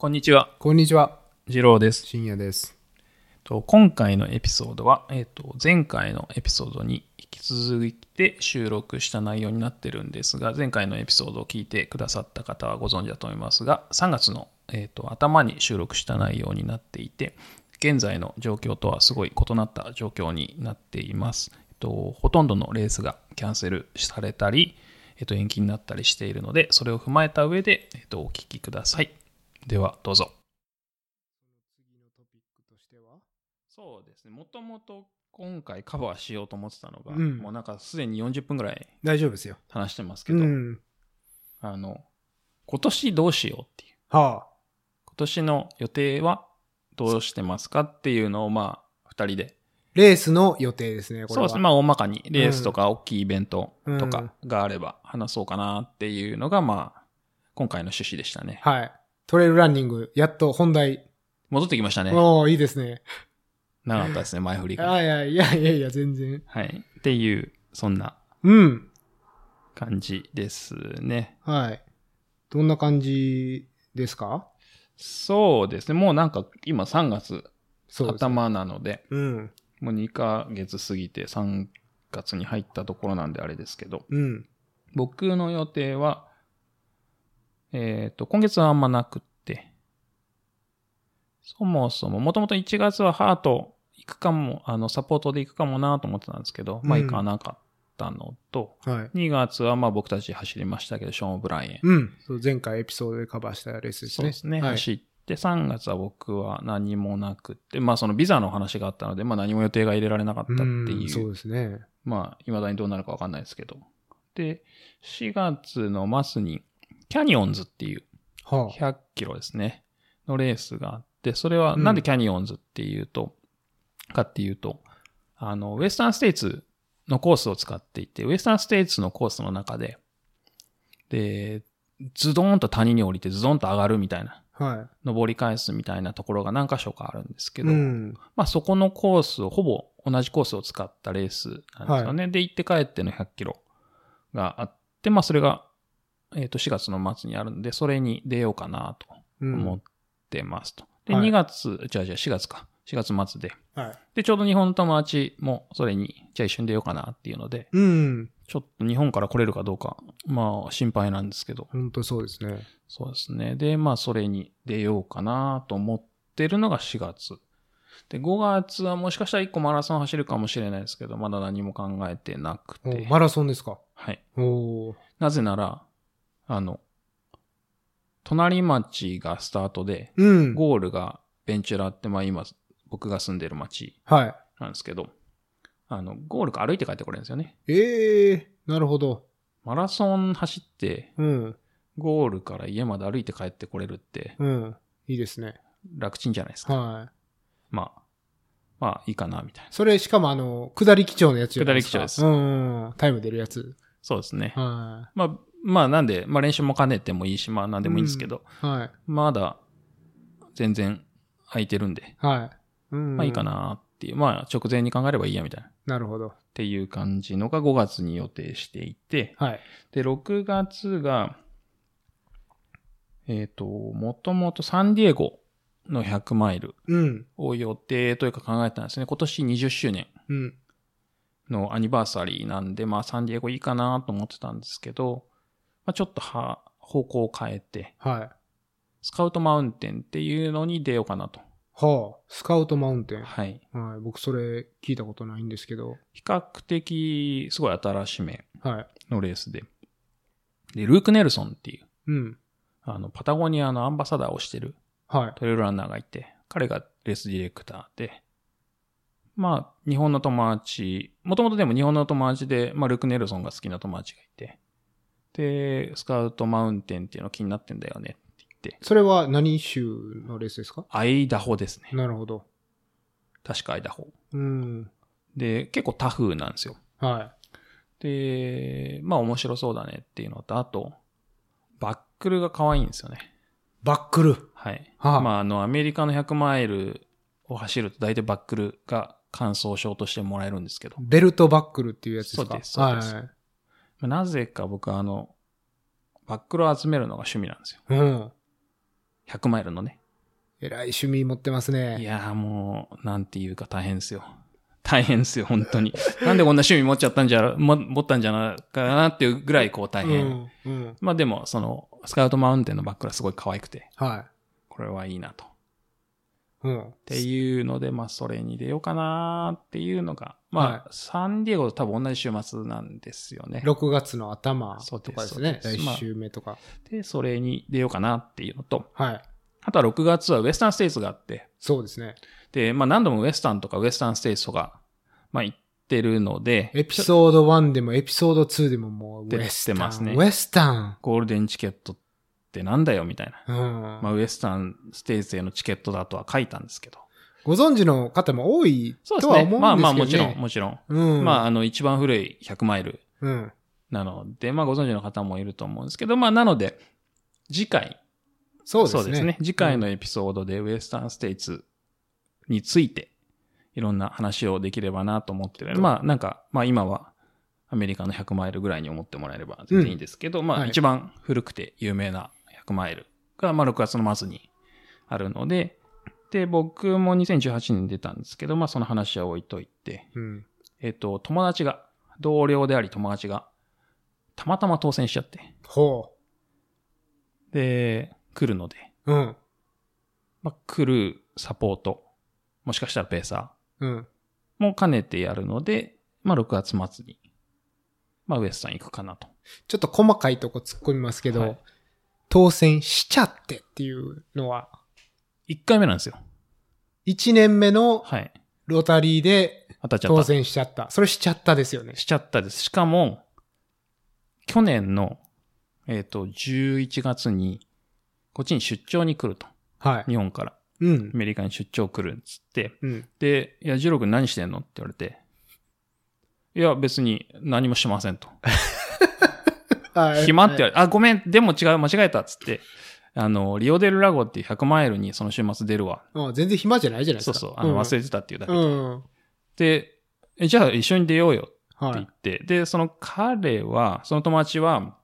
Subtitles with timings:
[0.00, 1.18] こんにちは、こんにちは。
[1.48, 2.06] 次郎です。
[2.06, 2.78] 深夜です。
[3.42, 17.34] と今回のエピソードは、えっと前回のエピソードに引き続いて収録した内容になってるんですが、前回のエピソードを聞いてくださった方はご存知だと思いますが、3月の、えっと頭に収録した内容になっていて、
[17.78, 21.50] 現在の状況とはすごい異なった状況になっています。
[21.52, 24.76] えっと、ほとんどのレースがキャンセルされたり、
[25.16, 29.10] えっと、延期になったりしているので、それを踏まえた上で、えっと、お聞きください。
[29.68, 30.32] では、どうぞ。
[31.76, 33.18] 次のトピックとしては？
[33.68, 34.30] そうですね。
[34.30, 39.58] もともと今回カバーしようと思ってたのが、うんもうなんかすでに40分ぐらい大丈夫ですよ。
[39.68, 40.80] 話してますけど、うん。
[41.60, 42.00] あの、
[42.64, 43.96] 今年どうしようっていう。
[44.08, 44.48] は
[45.04, 46.46] 今年の予定は
[46.96, 49.58] どうしてますかっていうのをまあ、二人で。
[49.92, 51.42] レースの予定ですね、これは。
[51.42, 51.60] そうですね。
[51.60, 57.02] まあ、大まかにレースとか大きいイベントとうんかがあれば話そうかなっていうのがまあ、
[57.52, 58.60] 今回の趣旨でしたね。
[58.62, 58.92] はい。
[59.28, 61.06] トレイルランニング、やっと本題。
[61.50, 62.12] 戻ってきましたね。
[62.14, 63.02] おー、いいですね。
[63.84, 64.90] 長かったですね、前振りが。
[64.90, 66.42] あいやいやいやいや、全然。
[66.46, 66.82] はい。
[66.98, 68.88] っていう、そんなうん。
[69.74, 71.36] 感じですね。
[71.42, 71.82] はい。
[72.48, 74.48] どんな感じですか？
[74.96, 76.00] そうですね。
[76.00, 77.44] もうなんか今3月
[77.88, 78.28] そうです、ね。
[78.30, 79.50] 頭なので、うん。
[79.82, 81.66] もう2ヶ月過ぎて3
[82.12, 84.48] 月に入ったところなんであれですけど、うん。
[84.94, 86.26] 僕の予定は、
[87.70, 89.20] えっ、と、今月はあんまなく
[91.56, 97.62] そもそも、もともと1月はハート行くかも、あの、サポートで行くかもなと思ってたんですけど、まあうん行かなかっ
[97.96, 99.16] たのと、はい。
[99.16, 101.88] 2月はまあ僕たち走りましたけど、ショーン・オブライエン。
[101.88, 102.14] うん。
[102.20, 104.10] そう前回エピソードでカバーしたレースですね。
[104.10, 104.60] そうですね。
[104.60, 104.70] はい。
[104.72, 111.80] 走って、3月は僕は何もなくって、まあそのビザの話があったので、まあ何も予定が入れられなかったってうんいう、そうですね。
[112.04, 113.78] まあ未だにどうなるかわかんないですけど。
[114.34, 114.62] で、
[115.02, 116.62] 4月の末に、
[117.08, 118.04] キャニオンズっていう
[118.44, 119.82] は100キロですね、
[120.26, 123.34] のレースがあって、それはうんなんでキャニオンズっていうと、
[124.12, 124.80] かっていうと、
[125.36, 126.64] あの、ウエスタンステイツ
[127.08, 129.98] のコースを使っていて、ウエスタンステイツのコースの中で、
[131.10, 131.62] で、
[132.14, 134.64] ズドーンと谷に降りてズドンと上がるみたいな、あ。
[134.64, 137.64] は登り返すみたいなところが何箇所かあるんですけい。
[137.64, 138.14] ど、うん。
[138.36, 141.48] まあそこのコースを、ほぼ同じコースを使ったレース
[141.78, 142.28] なんですよね。
[142.28, 143.60] で、行って帰っての100キロ
[144.34, 145.64] があって、まあそれが、
[146.34, 149.06] えっ、と4月の末にあるんで、それに出ようかなと
[149.40, 149.54] うん。
[149.54, 149.80] 思っ
[150.30, 150.84] てますと。
[151.08, 152.68] で、はい2月、じゃあじゃあ4月か。
[152.86, 153.52] 4月末で。
[153.74, 153.98] はい。
[154.14, 158.30] で、ちょうど日本の友達もそれに、じゃあ一緒に出ようかなっていうので、うん。
[158.46, 162.62] ちょっと日本から来れるかどうか、まあ心配なんですけど、本当そうですね。
[162.88, 163.56] そうですね。
[163.56, 166.02] で、まあそれに出ようかなと思っ
[166.34, 167.38] てるのが4月。
[168.08, 173.04] で、5月はもしかしたら1個マラソン走るかもしれないですけど、まだ何も考えてなくて。
[173.06, 173.78] おマラソンですか？
[173.94, 174.22] はい。
[174.36, 175.82] おーなぜなら、
[176.46, 176.80] あの、
[178.28, 180.54] 隣町がスタートで、うん。
[180.54, 182.44] ゴールがベンチュラって、まあ今、
[182.88, 184.34] 僕が住んでる町はい。
[184.60, 185.08] なんですけど、
[185.88, 187.56] あの、ゴールから歩いて帰ってこれるんですよね。
[187.66, 189.24] ええなるほど。
[189.64, 191.56] マラソン走って、うん。
[191.96, 194.76] ゴールから家まで歩いて帰ってこれるって、うん。
[195.06, 195.54] いいですね。
[195.96, 196.74] 楽ちんじゃないですか。
[196.76, 197.08] はい。
[197.70, 198.02] まあ、
[198.78, 199.72] まあいいかな、みたいな。
[199.72, 202.28] それ、しかもあの、下り基調のやつじゃないですか下り基調ですう
[202.90, 202.94] ん。
[202.98, 203.74] タイム出るやつ。
[204.02, 204.52] そうですね。
[204.54, 205.38] はまあ、
[205.68, 208.66] まあなんで、まあ練習も兼ねてもいいし、まあなんでもいいんですけど、い。
[208.66, 208.90] はい。
[209.06, 209.58] まだ
[210.54, 211.04] 全然
[211.46, 212.50] 空いてるんで、は
[212.90, 212.94] い。
[212.94, 213.16] うん。
[213.18, 213.42] まあいいか。
[213.42, 215.68] なっていう、まあ直前に考えればいいやみたいな。
[215.68, 216.32] っなるほど。
[216.54, 219.60] ていう感じのが5月に予定していて、はい。
[219.92, 221.36] で、6月が、
[223.26, 225.38] えっ、と、もともとサンディエゴ
[225.86, 227.26] の100マイルうん。
[227.36, 229.04] を予定というか考えてたんですね。
[229.04, 230.54] 今年20周年うん。
[231.50, 235.27] のアニバーサリーなんで、まあサンディエゴいいかなと思ってたんですけど、
[235.88, 238.30] まあちょっとは方向を変えて、はい。
[239.00, 241.40] スカウトマウンテンっていうのに出ようかなと。
[241.72, 242.20] はあ。
[242.28, 243.22] スカウトマウンテン。
[243.22, 243.66] はい。
[243.72, 244.00] はい。
[244.00, 245.96] 僕、それ聞いたことないんですけど。
[246.12, 248.86] 比較的、すごい新しめはい。
[249.10, 249.64] のレースで。
[250.74, 252.38] で、ルーク・ネルソンっていう、うん。
[252.82, 254.74] あの、パタゴニアのアンバサダーをしてる
[255.06, 255.32] はい。
[255.36, 258.22] トレイルランナーがいて、彼がレースディレクターで、
[259.36, 264.58] まあ、日本の友達、もともとでも日本の友達で、まあ、ルーク・ネルソンが好きな友達がいて、
[265.32, 269.84] で、スカウトマウンテンっていうの気になってんだよねって言って、それは何州
[270.26, 270.84] のレースですか？
[270.90, 271.90] アイダホですね。
[271.92, 272.44] なるほど。
[273.44, 274.08] 確かアイダホ。
[274.32, 274.90] うん。
[275.36, 276.76] で、結構タフなんですよ。
[276.98, 277.32] は
[278.00, 280.92] で、まあ面白そうだねっていうのと、あと、
[281.78, 283.18] バックルが可愛いんですよね。
[283.22, 283.26] い。
[283.84, 284.50] バックル？
[284.54, 284.92] はい。
[284.98, 287.06] はあまああの、アメリカの100マイル
[287.44, 292.46] を走ると大体バックルが感想賞としてもらえるんですけど、ベルトバックルっていうやつですか？
[292.46, 293.22] そうですそうですはい。
[293.22, 293.32] まあ
[294.06, 295.34] なぜか僕はあの、
[296.26, 297.80] バックルを集めるのが趣味なんですよ。
[297.88, 298.32] うん。
[299.28, 299.98] 100マイルのね。
[300.60, 302.02] えらい趣味持ってますいね。
[302.02, 304.24] やーもう、なんていうか大変ですよ。
[304.82, 305.92] 大変ですよ、本当に。
[306.24, 310.26] なんでこんな趣味持っちゃったんじゃ、も持ったんじゃないかなっていうぐらいこう大変。
[310.26, 310.50] うん。
[310.64, 310.96] うん。
[311.00, 314.26] まあでも、その、スカウトマウンテンのバックがすごい可愛くて、は
[314.68, 315.44] これはいいなと。
[316.64, 316.68] い。
[316.68, 316.82] うん。
[316.88, 323.62] っていうので、まあ、それに出ようかなっていうのが、まあ、はいサンディエゴと多分同じ週末なんですよね。
[323.64, 325.60] 6月の頭とかですね。
[325.62, 326.58] そうです第1週目とか。
[326.90, 329.22] で、それに出ようかなっていうのと、はい。
[329.62, 332.14] あとは6月はウエスタンステイツがあって、そうですね。
[332.52, 334.80] で、まあ何度もウエスタンとかウエスタンステイツとか、
[335.32, 335.58] まあ行っ
[335.88, 339.74] てるので、エピソード1でもエピソード2でももうウ出エスタン。
[339.74, 340.96] てますねウエスタン。
[341.02, 341.96] ゴールデンチケットっ
[342.52, 343.54] てなんだよみたいな。
[343.54, 344.02] うん。
[344.02, 347.00] まあウエスタンステイツへのチケットだとは書いたんですけど。
[347.44, 349.32] ご存知の方も多いそうですね。
[349.32, 349.60] とは思うんですけどね。
[349.60, 350.78] まあまあもちろん、もちろん。
[350.88, 351.24] うん。
[351.24, 353.52] まああの一番古い100マイルうん。
[353.90, 356.78] なので、まあご存知の方もいると思うんですけど、まあなので、
[357.50, 358.00] 次回、
[358.64, 359.38] そうですね。
[359.38, 361.64] 次回のエピソードでウエスタンステイツ
[362.48, 363.10] について、
[363.74, 367.12] いろんな話をできればなと思ってるまあなんか、まあ今は
[367.70, 372.30] アメリカの100マイルぐらいに思ってもらえれば全然いいんですけど、まあはい一番古くて有名な
[372.66, 373.06] 100マイル
[373.38, 374.50] が、まあ6月の末に
[375.06, 375.77] あるので、
[376.30, 380.46] で、僕も2018年に出たんですけど、まあその話は置いといて、うん。
[380.80, 381.84] えっと、友達が、
[382.20, 383.48] 同僚であり友達が、
[384.36, 386.12] たまたま当選しちゃって、ほ
[387.52, 388.76] で、来るので、
[389.06, 389.12] う。
[389.12, 389.36] うん。
[390.42, 392.04] まあ、来るサポート、
[392.64, 393.98] もしかしたらペーサうん。
[394.00, 394.04] ー
[394.58, 396.46] も兼ねてやるので、まあ、6
[396.76, 397.18] 月末に、
[398.26, 399.28] まあ、ウエスタン行くかなと。
[399.66, 401.58] ちょっと細かいとこ突っ込みますけど、はい
[402.28, 404.68] 当選しちゃってっていうのは、
[405.48, 406.16] 1回目なんですよ。
[407.06, 408.32] 1年目のはい。
[408.66, 410.16] ロタリーで当たっちゃった。
[410.16, 410.90] 当選しちゃった。
[410.90, 411.96] それしちゃったですよね。
[411.96, 412.62] しちゃったです。
[412.64, 413.24] しかも、
[414.46, 415.18] 去年の、
[415.86, 417.66] えっ、と、11月に、
[418.34, 419.46] こっちに出張に来ると。
[419.78, 420.10] はい。
[420.10, 420.52] 日本から。
[420.80, 421.16] うんア。
[421.16, 422.72] メリカに出張来るんつって。
[422.82, 423.08] うん。
[423.18, 425.18] で、いや、ジロー君何してんのって言われて。
[426.54, 428.28] いや、別に何もしませんと。
[429.94, 432.60] はい暇って言われて、あ、ごめん、でも違う、間違えたっつって、
[433.14, 436.02] あの、リオデルラゴっていう100マイルにその週末出るわ。
[436.14, 437.38] あ全然暇じゃないじゃないですか。
[437.38, 438.58] そうそう、あの、忘れてたっていうだけで。
[438.58, 439.02] うん。
[439.56, 439.94] で、
[440.38, 441.94] えじゃあ一緒に出ようよってはい。
[441.94, 444.96] 言って、で、その彼は、その友達は、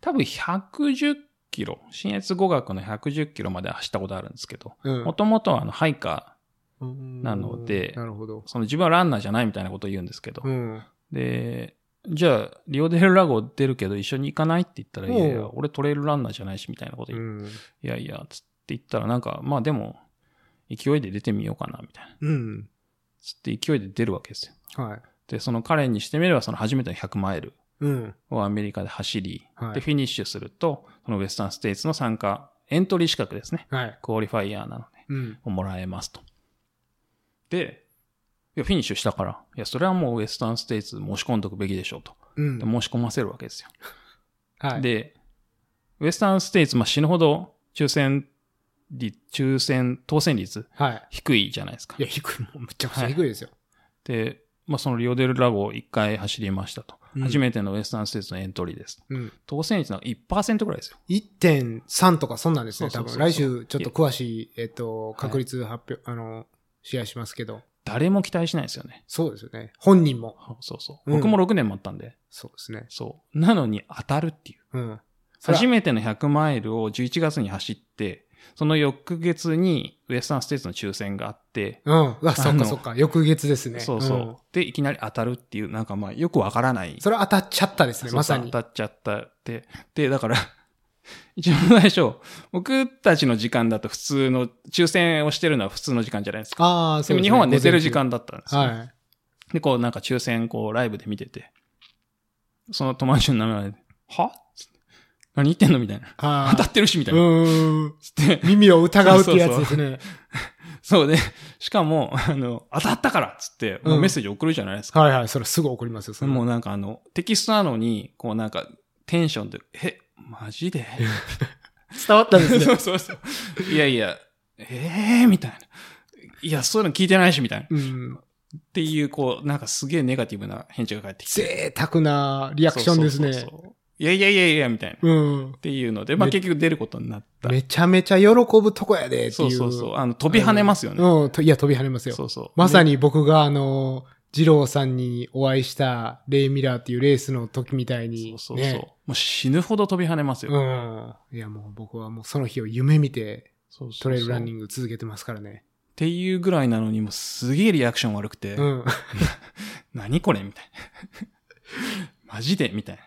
[0.00, 1.16] 多分110
[1.50, 6.36] キロ、新越語学の110キロまで走ったことあるんですけど、うんもともとはあの、ハイカ
[6.80, 8.42] うんなのでなるほどー、。
[8.46, 10.82] その自分はランナーじゃないみたいなことを言うんですけど、うん。
[11.12, 11.76] で、
[12.08, 17.48] じゃあ、リオデルラゴ出るけど一緒に行かないって言ったら、いやいや、俺トレイルランナーじゃないし、みたいなことう言って、ん。
[17.48, 17.50] い
[17.82, 20.00] やいや、つって言ったら、なんか、まあでも、
[20.70, 22.16] 勢いで出てみようかな、みたいな。
[22.20, 22.68] うん。
[23.20, 24.84] つって勢いで出るわけですよ。
[24.84, 25.02] はい。
[25.28, 28.14] で、その彼にしてみれば、その初めての100マイルうん。
[28.30, 33.66] をアメリカで走り、はいで、フィニッシュすると、そのウェスタンステイツの参加、エントリー資格ですね。
[33.70, 33.98] はい。
[34.00, 35.38] クオリファイヤーなので、うん。
[35.44, 36.20] をもらえますと。
[37.50, 37.86] で、
[38.56, 42.14] いや、フィニッシュしたから、いや、それはもうウェスタンステイツ申し込んどくべきでしょうと。
[42.36, 42.64] うんで。
[42.64, 43.68] 申し込ませるわけですよ。
[44.58, 44.82] はい。
[44.82, 45.14] で、
[46.00, 48.26] ウエスタンステイツ、まあ、死ぬほど抽選
[48.90, 51.06] 率、抽選、当選率はい。
[51.10, 52.02] 低いじゃないですかい。
[52.02, 52.42] や、低い。
[52.42, 53.50] もうむちゃくちゃ低いですよ。
[54.04, 56.94] で、まあ、そのリオデルラゴを1回走りましたと。
[56.94, 59.02] うん初めてのウエスタンステイツのエントリーです。
[59.08, 59.32] うん。
[59.44, 60.96] 当選率なんか1%ぐらいですよ。
[61.08, 63.18] 1.3とかそんなんですね、多分。
[63.18, 66.46] 来週ちょっと詳しい、えっと、確率発表、あの、
[66.82, 67.62] シェアしますけど。
[67.84, 69.04] 誰も期待しないですよね。
[69.06, 69.72] そうですよね。
[69.78, 70.36] 本人も。
[70.60, 71.10] そうそう。
[71.10, 72.16] うん僕も6年もあったんで。
[72.30, 72.86] そうですね。
[72.88, 73.38] そう。
[73.38, 74.78] なのに当たるっていう。
[74.78, 75.00] うん。
[75.42, 82.16] 初めての100マイルを11月に走って、その翌月にウエスタンステイツの抽選があって、うん。
[82.20, 82.94] うわ、そっかそっか。
[82.96, 83.80] 翌月ですね。
[83.80, 84.18] そうそう。
[84.18, 86.96] んで、いきなり当たるっていう、なんかまあよくわからない。
[87.00, 88.50] それは当たっちゃったですね、まさに。
[88.50, 89.64] 当たっちゃったって。
[89.94, 90.36] で、だから、
[91.40, 92.12] 一番最初、
[92.52, 96.64] 僕たちの時間だと普通の、抽選をしてるのは普通の時間じゃないですか。
[96.64, 97.22] ああ、でそうですね。
[97.22, 98.92] も日本は寝てる時間だったんですよ、はい。
[99.52, 101.50] で、こうなんか抽選こうライブで見てて、
[102.70, 103.76] その友達の名前で、
[104.08, 104.32] は？
[105.34, 106.08] 何言ってんのみたいな。
[106.18, 107.24] あ当たってるし、みたういな。
[107.24, 107.94] ーん。
[108.00, 109.98] つって、耳を疑うってやつですね。
[110.82, 111.16] そうで、
[111.58, 115.00] しかも、あの、当たったからっつって、もうメッセージ送るじゃないですか。
[115.00, 115.28] はいはい。
[115.28, 118.66] それすぐ送りますよ、それもうなんかあの、テキストなのに、こうなんか、
[119.06, 119.98] テンションで、え、
[120.28, 120.86] マジで？
[122.06, 122.64] 伝わったんですね。
[122.64, 123.18] そ うそうそう。
[123.72, 124.16] いやいや、
[124.58, 125.58] ええー、みたいな。
[126.42, 127.64] いや、そういうの聞いてないし、みたいな。
[127.64, 128.18] っうん。
[128.72, 131.42] ていう、こう、なんかすげえネガティブな返事が返ってきて。
[131.42, 133.32] 贅沢なリアクションですね。
[133.32, 134.96] そうそうそうそういやいやいやいや、みたいな。
[134.96, 135.54] っうん。
[135.60, 137.50] ていうので、まあめ結局出ることになった。
[137.50, 138.26] めちゃめちゃ喜
[138.62, 139.32] ぶとこやでっていう。
[139.32, 139.96] そうそうそう。
[139.96, 141.02] あの、飛び跳ねますよね。
[141.02, 141.42] うんと。
[141.42, 142.14] いや、飛び跳ねますよ。
[142.14, 142.50] そうそう。
[142.56, 142.92] まさに。
[142.92, 148.30] に僕があの、二郎さんにお会いしたレイ・ミラーっていうレースの時みたいに。
[148.30, 148.66] そうそうそう。
[148.66, 150.52] ねもう死ぬほど飛び跳ねますよ。
[150.52, 151.36] うん。
[151.36, 153.52] いやもう僕はもうその日を夢見て
[154.00, 155.64] トレイルランニング続けてますからね。
[155.64, 158.84] っていうぐらいなのに、もうすげえリアクション悪くて、うん。
[159.92, 160.64] 何これみたい
[162.24, 162.34] な。
[162.34, 163.02] マジでみたいな。
[163.02, 163.06] っ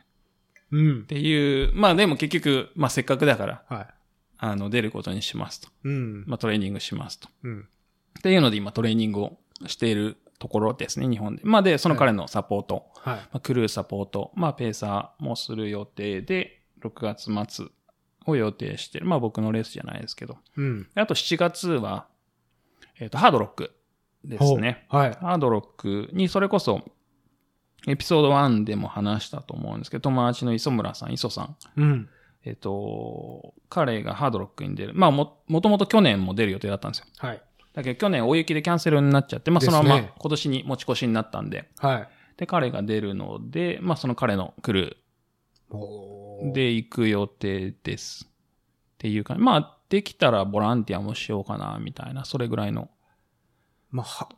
[0.71, 1.05] うん。
[1.05, 3.87] ていう、まあでも結局、まあせっかくだから、はい。
[4.37, 5.69] あの、出ることにしますと。
[5.85, 6.25] うん。
[6.27, 7.29] まあトレーニングしますと。
[7.43, 7.67] うん。
[8.19, 11.41] っていうので今トレーニングをしているところですね、日本で。
[11.45, 13.15] まあで、その彼のサポート、はい。
[13.15, 17.67] まあ、クルーサポート、まあペーサーもする予定で、6月末
[18.25, 19.05] を予定してる。
[19.05, 20.37] まあ僕のレースじゃないですけど。
[20.57, 20.87] うん。
[20.95, 22.07] あと7月は、
[22.99, 23.71] えっ、と、ハードロック
[24.23, 24.85] ですね。
[24.89, 25.13] はい。
[25.13, 26.83] ハードロックにそれこそ、
[27.87, 31.57] エピソード1でも話したと思うんですけど、友達の磯村さん、磯さん。
[31.75, 32.09] うん。
[32.45, 34.93] えっ、と、彼がハードロックに出る。
[34.93, 37.05] まあも、もともと去年も出る予定だったんですよ。
[37.17, 37.41] はい。
[37.73, 42.09] だけど去年大雪でキャンセルになっちゃって、まあそのまま今年に持ち越しになったんで、はい。
[42.37, 44.97] で、彼が出るので、まあその彼のクル
[45.69, 48.25] おーで行く予定です。
[48.25, 48.27] っ
[48.97, 52.89] ていうか、まあできたらボランティアもしようかな、みたいな、それぐらいの。
[53.91, 54.29] まあ、は、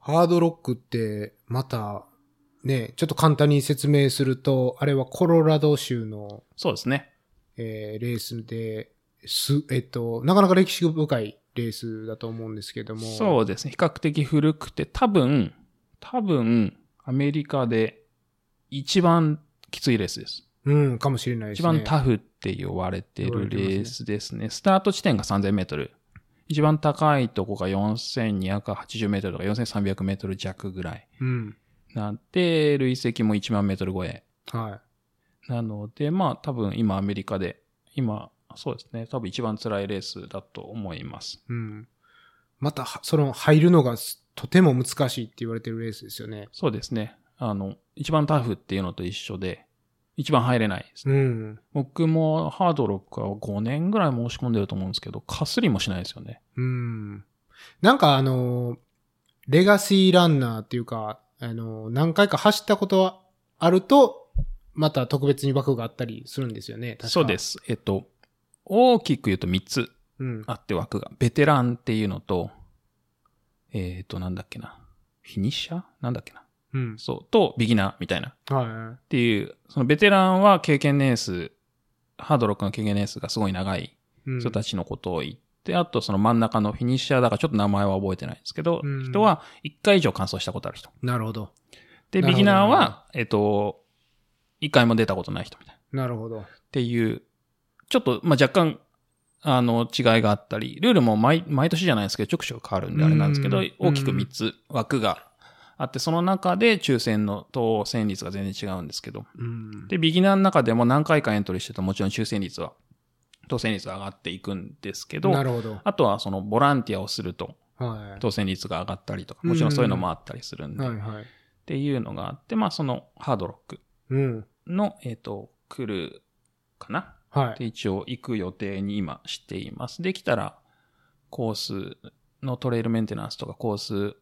[0.00, 2.04] ハードロックって、また、
[2.62, 7.12] ね、ちょっと簡単に説明すると、あれはコロラド州の、そうですね。
[7.56, 8.92] えーレースで、
[9.24, 13.00] す、えっと、なかなか歴史深いレースだと思うんですけども。
[13.00, 13.72] そうですね。
[13.72, 15.52] 比較的古くて、多分、
[15.98, 18.02] 多分、アメリカで
[18.70, 20.48] 一番きついレースです。
[20.64, 21.68] うん、かもしれないですね。
[21.68, 24.50] 一番タフって言われてるレースですね。
[24.50, 25.92] スタート地点が3000メートル。
[26.48, 31.08] 一番高いとこが4280メートルとか4300メートル弱ぐらい。
[31.20, 31.56] うん。
[31.94, 34.22] なんで、累積も1万メートル超え。
[34.52, 34.80] は
[35.48, 37.62] なので、まあ多分今アメリカで、
[37.94, 39.06] 今、そうですね。
[39.06, 41.36] 多分一番辛いレースだと思います。
[41.36, 41.40] い。
[41.50, 41.88] うん。
[42.58, 46.48] また、はその、入るのがすとても難しいって言われてるレースですよね。
[46.52, 47.16] そうですね。
[47.38, 49.66] あの、一番タフっていうのと一緒で、
[50.16, 51.14] 一番入れないですね。
[51.14, 51.60] うん。
[51.72, 56.40] 僕もハードロックは5年ぐらい申し込んでると思うんですけど、かすりもしないですよね。
[56.56, 57.24] うん。
[57.80, 58.76] なんかあの、
[59.48, 63.20] レガシーランナーっていうか、あの、何回か走ったことは
[63.58, 64.28] あると、
[64.74, 66.92] また特別に枠があったりするんですよね。
[66.92, 67.38] 確かそうで。
[67.38, 67.58] す。
[67.66, 68.08] えっと、
[68.66, 70.44] 大きく言うと3つうん。
[70.46, 71.10] あって枠が。
[71.18, 72.50] ベテランっていうのと、
[73.72, 74.78] えっ、と、なんだっけな。
[75.22, 75.82] フィニッシャー？
[76.00, 76.42] なんだっけな。
[76.72, 76.98] うん。
[76.98, 77.30] そう。
[77.30, 78.34] と、ビギナーみたいな。
[78.48, 81.52] はっていう、そのベテランは経験年数、
[82.18, 83.90] ハードロックの経験年数がすごい長いい。
[84.26, 90.90] うん人たちのことを言って、あとその真ん中のフィニッシャーだからちょっと名前は覚えてないんですけど、うん人は1回以上完走したことある人。
[91.02, 91.50] なるほど。
[92.10, 93.84] で、ビギナーは、えっと、
[94.62, 95.78] 1回も出たことない人みたいな。
[95.78, 96.44] っなるほど。
[96.72, 97.22] ていう、
[97.88, 98.78] ちょっと、まあ、若干、
[99.42, 105.26] あの、違いがあったり、ルールも毎、毎年じゃないですけど、ちょくちょく変わるんであれなんですけどうん、大きく3つ枠が
[105.76, 109.88] あって、その中で抽選の当選率が全然違うんですけど、うん。
[109.88, 112.72] で、ビギナーの中でも何回かエントリーしてるともちろん抽選率は、
[113.48, 115.80] 当選率は上がっていくんですけど、なるほど。
[115.84, 120.76] あとはそのボランティアをするとは当選率が上がったりとか、もちろんそういうのもあったりするんい。
[120.76, 121.24] で、っはいはい。
[121.66, 124.46] ていうのがあって、まあそのハードロックうん。
[124.66, 126.22] の、えっ、と、来る
[126.78, 127.58] かなはい。
[127.58, 130.02] で一応行く予定に今しています。
[130.02, 130.58] できたら、
[131.30, 131.96] コース
[132.42, 134.16] のトレイルメンテナンスとかコース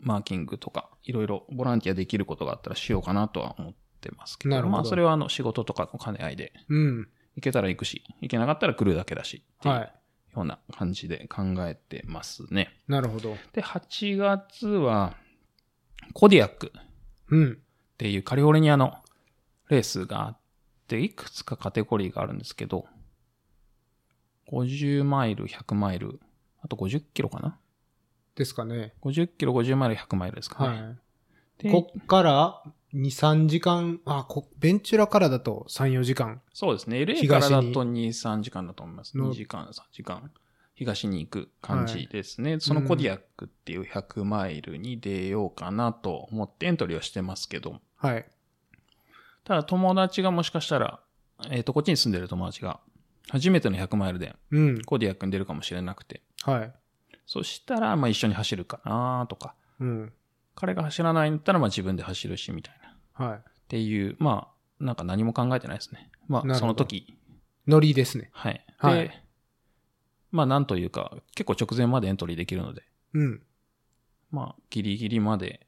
[0.00, 7.08] マーキングとか、いろいろボランティアできることがあったらしようかなとは思ってますけど、なるほどまあそれはあの仕事とかの兼ね合いで、うん。
[7.36, 9.92] 行けたら行くし、行けなかったら来るだけだし、っていうはい。
[10.36, 12.70] ような感じで考えてますね。
[12.86, 13.36] なるほど。
[13.52, 15.14] で、8月は、
[16.14, 16.82] コディアックっ
[17.30, 17.58] うん。
[17.96, 18.94] ていうカリフォルニアの
[19.68, 20.37] レースがあっ
[20.88, 22.86] て、いくつかカテゴリーがあるんですけど、
[24.50, 26.18] 50マイル、100マイル、
[26.60, 27.58] あと50キロかな？
[28.34, 28.94] ですかね。
[29.02, 30.82] ?50 キロ、50マイル、100マイルですかね。
[30.82, 30.98] はい。
[31.58, 32.62] でこっから
[32.94, 36.40] 2、3時間、あ、こ、ベンチュラからだと3、4時間。
[36.54, 36.98] そうですね。
[36.98, 39.18] LA からだと2、3時間だと思います。
[39.18, 40.30] の2時間、3時間。
[40.74, 42.60] 東に行く感じですね。
[42.60, 48.24] そのコディアックっていう100マイルに出ようかなと思ってエントリーをしてますけど、はい。
[49.48, 51.00] ただ友達がもしかしたら、
[51.50, 52.80] えっ、と、こっちに住んでる友達が、
[53.30, 54.82] 初めての100マイルでうん。
[54.82, 56.72] コディアックに出るかもしれなくて、はい。
[57.26, 60.12] そしたら、まあ一緒に走るかなとか、うん。
[60.54, 63.26] 彼が走らないんだったら、まあ自分で走るし、みたいな。
[63.26, 63.40] っはい。
[63.68, 64.48] ていう、ま
[64.80, 66.10] あ、なんか何も考えてないですね。
[66.26, 67.16] まあ、その時、
[67.66, 68.28] ノリですね。
[68.32, 68.54] はい。
[68.54, 69.24] で、はい
[70.30, 72.82] まあなんというか、結構直前までエントリーできるので、
[73.14, 73.42] うん。
[74.30, 75.66] まあ、ギリギリまで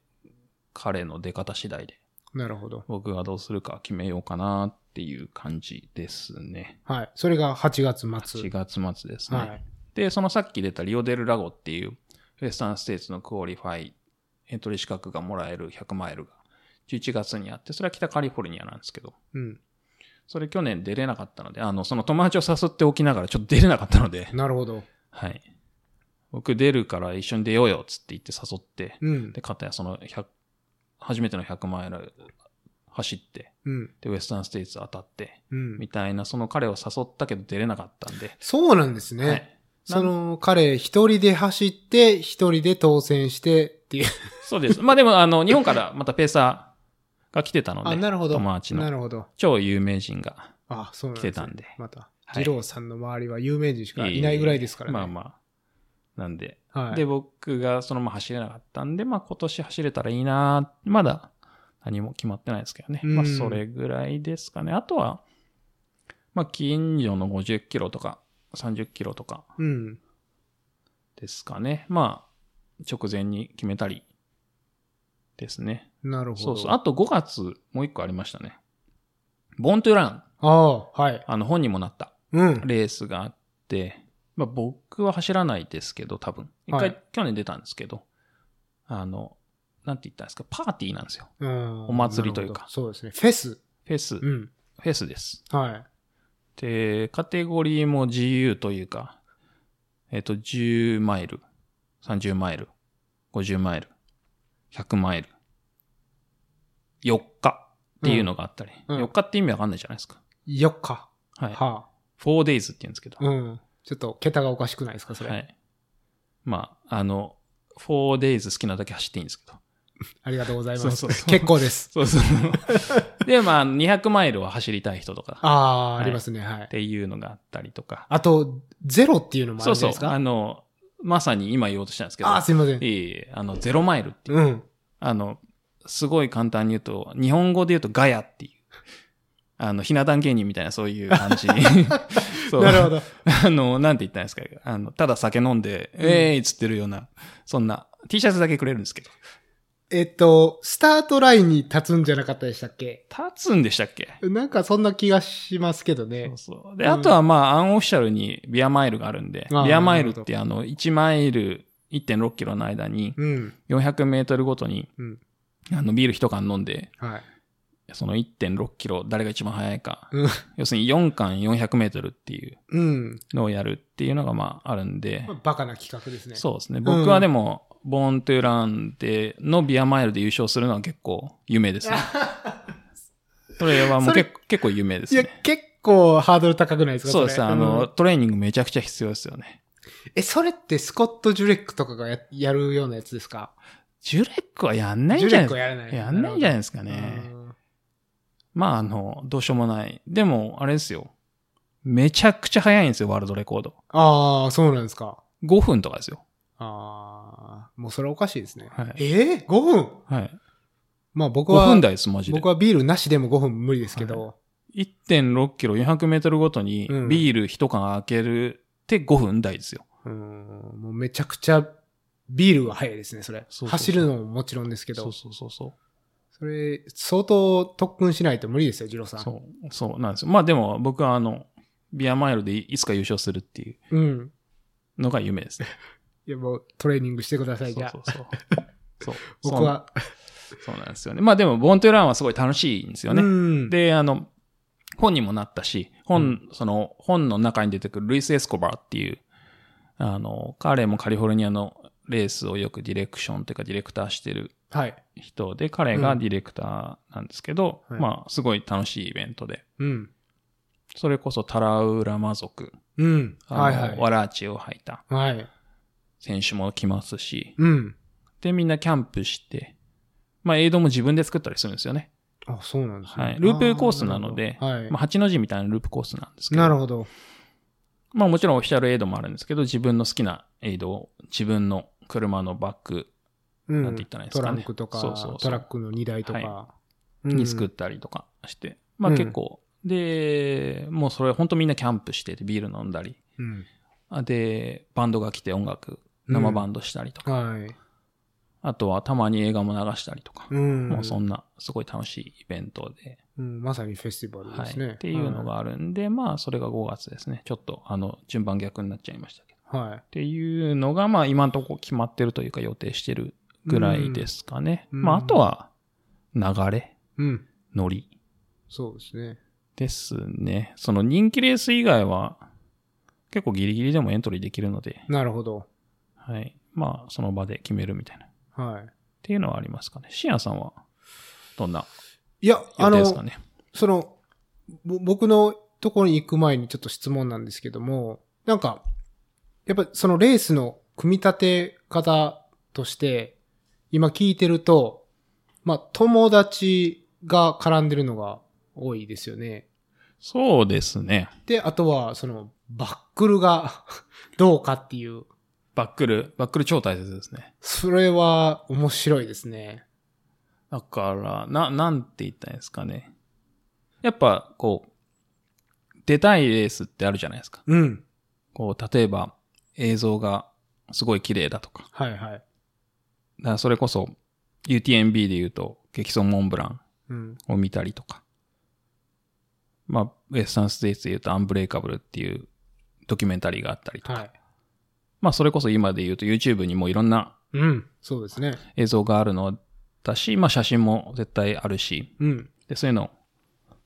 [0.71, 1.99] 彼の出方次第で、
[2.33, 2.83] なるほど。
[2.87, 6.79] 僕がどうするか決めようかなっていう感じですね。
[6.85, 7.11] はい。
[7.15, 8.09] それが8月末。
[8.09, 9.37] 8月末ですね。
[9.37, 9.63] はい。
[9.95, 11.97] で、そのさっき出たリオデルラゴっていう、
[12.41, 13.93] ウェスタンステーツのクオリファイ、
[14.47, 16.31] エントリー資格がもらえる100マイルが
[16.87, 19.59] 11月にあって、それは北カリフォルニアなんですけど、うん。
[20.27, 24.83] それ去年出れなかったので、あの、その友達を誘っておきながらちょっと出れなかったので、なるほど。
[25.09, 25.41] はい。
[26.31, 29.41] 僕出るから一緒に出ようよっつって言って誘って、うんで、。
[29.41, 30.25] 片やその100、
[31.01, 32.13] 初めての100マイル
[32.89, 33.89] 走って、うん。
[34.01, 35.87] で、ウエスタンステイツ当たって、うんみ。
[35.89, 39.29] たいな、その彼を誘ったけど出れなかったんで、そうなんですね。
[39.29, 39.57] はい。
[39.83, 44.05] その、彼一人で走って、一人で当選してっていう。
[44.43, 44.81] そうです。
[44.81, 48.35] まあでも、あの、日本からまたペーサーが来てたので、あ、なるほど。
[48.35, 49.27] 友達のなるほど。
[49.37, 51.65] 超有名人があ、そうなん来でんで。
[51.77, 52.01] また。
[52.01, 54.93] はい二郎さんの周りは有名人しかいないぐらいですからね。
[54.93, 55.35] まあまあ。
[56.17, 56.95] なんで、はい。
[56.95, 61.31] で、僕がそのまま走れなかったんで、まあ今年走れたらいいなまだ
[61.83, 63.01] 何も決まってないですけどね。
[63.03, 64.71] うんまあそれぐらいですかね。
[64.71, 65.21] あとは、
[66.33, 68.19] まあ近所の50キロとか
[68.55, 69.99] 30キロとかうん。
[71.15, 71.85] ですかね。
[71.89, 74.03] まあ直前に決めたり
[75.37, 75.91] ですね。
[76.03, 76.43] なるほど。
[76.43, 76.71] そうそう。
[76.71, 77.41] あと5月
[77.73, 78.57] もう一個ありましたね。
[79.57, 80.23] ボーントゥラン。
[80.39, 81.23] ああ、はい。
[81.27, 82.61] あの本にもなったうん。
[82.65, 83.35] レースがあっ
[83.67, 84.00] て、
[84.41, 86.49] まあ僕は走らないですけど、多分。
[86.65, 88.03] 一回、はい去年出たんですけど、
[88.87, 89.37] あの、
[89.85, 91.27] なんて言ったんですか、パーティーなんですよ。
[91.39, 93.11] うんお祭りというかそうですね。
[93.11, 93.49] フェス。
[93.85, 94.51] フェス、フうん。
[94.83, 95.43] ェスです。
[95.51, 95.85] はい。
[96.55, 99.19] で、カテゴリーも自由というか、
[100.11, 101.41] えっ、と、10マイル、
[102.03, 102.67] 30マイル、
[103.33, 103.89] 50マイル、
[104.71, 105.29] 100マイル、
[107.03, 110.21] 4日っていうのがあったり、うんうん4日って意味わかんないじゃないですか。
[110.47, 111.09] 4日。
[111.37, 111.53] はい。
[111.53, 111.85] は
[112.19, 113.17] 4days って言うんですけど。
[113.19, 113.25] あ。
[113.25, 113.59] うん。
[113.83, 115.29] ちょっと、桁がおかしくないですか、それ？
[115.29, 115.55] はい。
[116.43, 117.35] まあ、あの、
[117.79, 119.57] 4days 好きなだけ走っていいんですけど。
[120.23, 120.83] ありがとうございます。
[120.83, 121.89] そうそうそう結構です。
[121.91, 122.21] そうそう。
[123.25, 126.39] で、まあ、200マイルは走りたい人とかああ、はいありますね。
[126.39, 126.67] はいっ。
[126.69, 128.07] ていうのがあったりとか。
[128.09, 130.11] あと、ゼロっていうのもあそうそうるじゃないです。
[130.11, 130.11] か？
[130.13, 130.63] あの、
[131.03, 132.29] まさに今言おうとしたんですけど。
[132.29, 132.83] ああ、すいません。
[132.83, 134.37] いえいえ、あの、ゼロマイルっていう。
[134.37, 134.63] うん。
[134.99, 135.39] あの、
[135.85, 138.60] すごい簡単に言うと、日本語で言うとガヤっていう。
[139.63, 141.47] あの、ひな壇芸人みたいなそういう感じ。
[142.49, 143.01] そうなるほど。
[143.45, 144.41] あの、なんて言ったんですか？
[144.63, 147.07] あの、ただ酒飲んで、うんえーいっつってるような、
[147.45, 149.09] そんな、T シャツだけくれるんですけど。
[149.93, 153.05] えっと、スタートラインに立つんじゃなかったでしたっけ？
[153.09, 154.07] 立つんでしたっけ？
[154.23, 156.55] なんかそんな気がしますけどねそう。
[156.63, 156.77] そう。
[156.77, 163.53] で、うんあとはまあ、アンオフィシャルにビアマイルがあるんで、ビアマイルってあの、1マイル1.6キロの間に、うん。
[163.69, 165.19] 400メートルごとに、うん。
[165.73, 167.21] あの、ビール一缶飲んで、はい。
[167.93, 170.27] その1.6キロ、誰が一番速いか、うん。
[170.57, 173.19] 要するに4缶400メートルっていううん。
[173.33, 176.35] のをやるっていうのがまあ、あるんで、まあバカな企画ですね。
[176.35, 176.79] そうですね。
[176.81, 181.95] 僕はでも、ボーントゥーランで、のビアマイルで優勝するのは結構夢ですね。
[183.57, 185.39] それはもそうれ結構結構夢ですいや、ね。
[185.43, 187.37] 結構ハードル高くないですかそうです。
[187.37, 187.43] れ？
[187.43, 189.63] あの、うんトレーニングめちゃくちゃ必要ですよね。
[190.15, 193.51] え、それってスコット・ジュレックとかがややるようなやつですか？
[194.01, 195.55] ジュレックはやんないんじゃないですか？
[195.59, 195.95] レックはやらない。
[195.95, 197.21] やんないんじゃないですかかね。
[198.53, 200.01] まあ、あの、どうしようもない。
[200.07, 201.11] でも、あれですよ。
[201.83, 203.73] めちゃくちゃ速いんですよ、ワールドレコード。
[203.89, 205.23] ああ、そうなんですか。
[205.43, 206.23] 5分とかですよ。
[206.57, 208.69] ああ、もうそれおかしいですね。
[208.71, 209.87] はいええ ?5 分？
[210.05, 210.23] はい。
[210.23, 210.29] 5
[211.13, 212.37] まあ僕は、分台です、マジで。
[212.37, 214.35] 僕はビールなしでも5分無理ですけど、
[214.75, 219.85] 1.6キロ400メートルごとにうんビール1缶開けるって5分台ですよ。
[220.05, 221.67] うん、もうめちゃくちゃ
[222.29, 223.39] ビールが早いですね、それ。
[223.39, 225.73] そうそうそう走るのももちろんですけど、そうそうそうそう。
[226.41, 229.19] それ、相当特訓しないと無理ですよ、ジローさん。
[229.19, 230.31] そう、そうなんですよ。
[230.31, 231.45] まあでも僕はあの、
[231.93, 234.31] ビアマイルでいつか優勝するっていううん。
[234.97, 235.67] のが夢ですね。
[236.25, 237.91] いや、もうトレーニングしてください、じゃあ。
[237.91, 238.65] そうそうそう。
[239.03, 239.15] そう。
[239.53, 239.85] 僕は。
[240.49, 240.59] そう。
[240.65, 241.21] そうなんですよね。
[241.21, 243.21] まあでも、ボーントゥーランはすごい楽しいんですよね。
[243.21, 243.69] うん。
[243.69, 244.27] で、あの、
[244.97, 249.19] 本にもなったし、本、その、本の中に出てくるルイス・エスコバーっていう、
[249.97, 251.75] あの、彼もカリフォルニアの
[252.09, 255.03] レースをよくディレクションというかディレクターしてるはい。
[255.15, 260.09] 人で、彼がディレクターなんですけど、はいまあ、すごい楽しいイベントで、うん。
[260.95, 263.37] それこそタラウラマ族、うん。
[263.47, 263.97] はいはい。
[263.97, 265.47] ワラーチを履いたはい。
[266.19, 267.95] 選手も来ますし、うん。
[268.41, 269.75] で、みんなキャンプして、
[270.43, 272.11] まあ、エイドも自分で作ったりするんですよね。
[272.47, 273.23] あ、そうなんですね。
[273.23, 273.39] はい。
[273.39, 274.91] ループコースなので、はい。
[274.91, 277.07] まあ、8の字みたいなループコースなんですけど、なるほど。
[278.13, 283.05] まあもちろんオフィシャルエイドもあるんですけど、自分の好きなエイドを自分の車のバッグうん。
[283.71, 286.39] なんて言ったらいいんですトかねランクとか、そうそうトラックの荷台とか。
[286.39, 286.81] はうん
[287.23, 293.65] に作ったりとかして、まあうん結構、で、もうそれ本当みんなキャンプしててビール飲んだり、うん。
[294.09, 297.75] あで、バンドが来て音楽、生バンドしたりとか、はい。
[298.63, 300.89] あとはたまに映画も流したりとか、うん。
[300.89, 304.93] もうそんなすごい楽しいイベントで、うん、まさにフェスティバルはい、ですね。
[304.95, 307.41] っていうのがあるんで、まあそれが5月ですね。
[307.45, 309.77] ちょっとあの、順番逆になっちゃいましたけど。
[309.77, 309.89] はい。
[309.89, 309.99] はい。
[309.99, 313.33] っていうのが、まあ今のところ決まってるというか予定してる
[313.65, 314.87] ぐらいですかね。
[314.91, 315.69] うんまあ、あとは、
[316.33, 317.47] 流れ、うん。
[317.75, 318.09] ノリ
[318.69, 319.39] そうですね。
[319.75, 320.73] ですね。
[320.75, 322.37] その人気レース以外は、
[323.31, 325.67] 結構ギリギリでもエントリーできるので、なるほど。
[326.15, 326.55] はい。
[326.73, 328.25] まあ、その場で決めるみたいな。
[328.25, 328.29] っ
[328.73, 328.89] はい。
[329.21, 330.07] ていうのはありますかね。
[330.11, 330.73] シアンさんは、
[331.57, 331.85] どんな
[332.41, 333.37] いや、あの予定です、かね？
[333.73, 334.17] その、
[334.85, 338.83] ぼ僕のところに行く前にちょっと質問なんですけども、なんか、
[339.65, 343.37] やっぱそのレースの組み立て方として、
[343.91, 345.05] 今聞いてると、
[345.63, 348.39] まあ、友達が絡んでるのが
[348.75, 349.67] 多いですよね。
[350.19, 351.29] そうですね。
[351.45, 353.85] で、あとは、その、バックルが
[354.37, 355.23] どうかっていう、
[355.75, 357.53] バックル、バックル超大切ですね。
[357.59, 359.85] それは面白いですね。
[360.69, 363.11] だから、な、なんて言ったんですかね。
[364.01, 364.91] やっぱ、こう、
[366.05, 367.63] 出たいレースってあるじゃないですか。
[367.65, 368.03] うん。
[368.53, 369.35] こう、例えば、
[369.75, 370.47] 映像が
[370.91, 371.87] すごい綺麗だとか。
[371.91, 372.43] はいはい。
[373.41, 374.09] だそれこそ、
[374.67, 377.37] UTMB で言うと、激走モンブランうん。
[377.47, 378.23] を見たりとか。
[379.87, 382.47] まあ、ウエスタンステイツで言うと、アンブレイカブルっていう
[383.07, 384.13] ドキュメンタリーがあったりとか。
[384.13, 384.31] はい。
[385.19, 387.85] まあ、それこそ今で言うと YouTube にもいろんなうん。
[388.01, 388.57] そうですね。
[388.77, 389.57] 映像があるの
[390.03, 392.49] だし、まあ、写真も絶対あるし、うん。
[392.67, 393.11] で、そういうの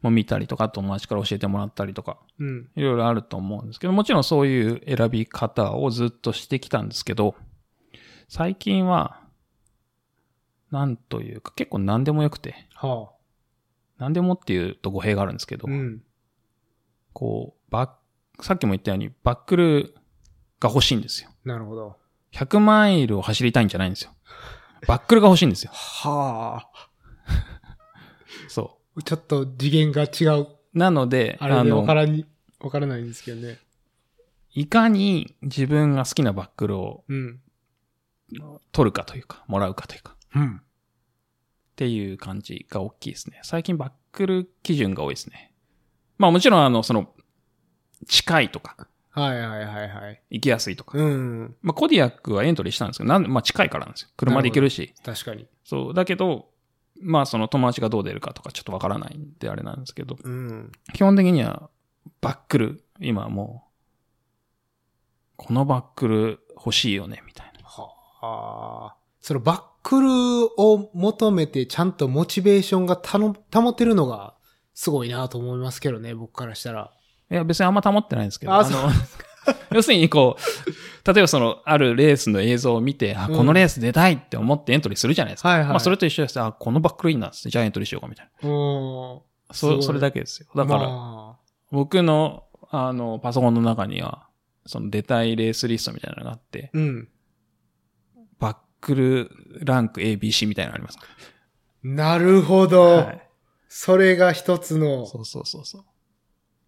[0.01, 2.69] も見たりとか、友達から教えてもらったりとか、うん。
[2.75, 7.35] いろいろあると思うんですけど、もちろんそういう選び方をずっとしてきたんですけど、
[8.27, 9.24] 最近は、
[10.75, 13.15] なんというか、結構何でもよくて、はあ。
[13.97, 16.03] 何でもっていうと語弊があるんですけど、うん。
[17.13, 19.95] こう、バッさっきも言ったように、バックル
[20.59, 21.29] が欲しいんですよ。
[21.45, 21.95] なるほど。
[22.33, 24.11] 100マイルを走りたいんじゃないんですよ。
[24.85, 25.71] バックルが欲しいんですよ。
[25.71, 26.89] はあ。
[28.49, 30.41] そちょっと次元が違う。
[30.41, 30.47] う。
[30.73, 32.25] なので、あれでわのか、らに、
[32.59, 33.59] わからないんですけどね。
[34.53, 37.39] いかに自分が好きなバックルをうん。
[38.71, 40.61] 取るかというか、もらうかというか、うん。
[41.75, 43.41] っていう感じが大きいですね。
[43.43, 45.51] 最近バックル基準が多いですね。
[46.17, 47.09] まあもちろんあの、その、
[48.07, 50.21] 近いとか、はいはいはいはい。
[50.29, 50.97] 行きやすいとか。
[50.97, 51.55] うん。
[51.61, 54.09] まあコディアックはエントリーしたんですけど、なんで、まあ近いからなんですよ。
[54.15, 54.93] 車で行けるし。
[55.03, 55.47] 確かに。
[55.65, 55.93] そう。
[55.93, 56.47] だけど、
[57.01, 60.71] まあその友達がどう出るかとかちょっとわからないんであれなんですけど、うん。
[60.93, 61.69] 基本的には
[62.21, 67.67] バックル、今もう、このバックル欲しいよね、みたいな。
[67.67, 68.95] はあ。
[69.19, 70.09] そのバックル
[70.59, 74.33] を求めてちゃんとモチベーションがたの保てるのが
[74.73, 76.91] すごいなと思いますけどね、僕からしたら。
[77.29, 78.89] いや、別にあんま保ってないんですけど、ああの、
[79.71, 85.49] 要するにこう、例えばその、あるレースの映像を見て、あ、うんこのレース出たいって思ってエントリーするじゃないですか。
[85.49, 86.39] はいはいまあ、それと一緒です。
[86.39, 88.49] あ、このバックルいいなっつって、じゃあエントリーしようかみたいな。
[88.49, 89.21] うん。
[89.51, 90.47] そ、いそれだけですよ。
[90.55, 91.37] だから、ま
[91.71, 94.27] 僕の、あの、パソコンの中には、
[94.65, 97.07] その出たいレースリストみたいなのがあって、あうん。
[98.85, 99.31] クル
[99.65, 101.05] ランク ABC みたいなのありますか？
[101.81, 102.83] なるほど。
[102.83, 103.29] はい。
[103.67, 105.83] それが一つのそうそうそうそう。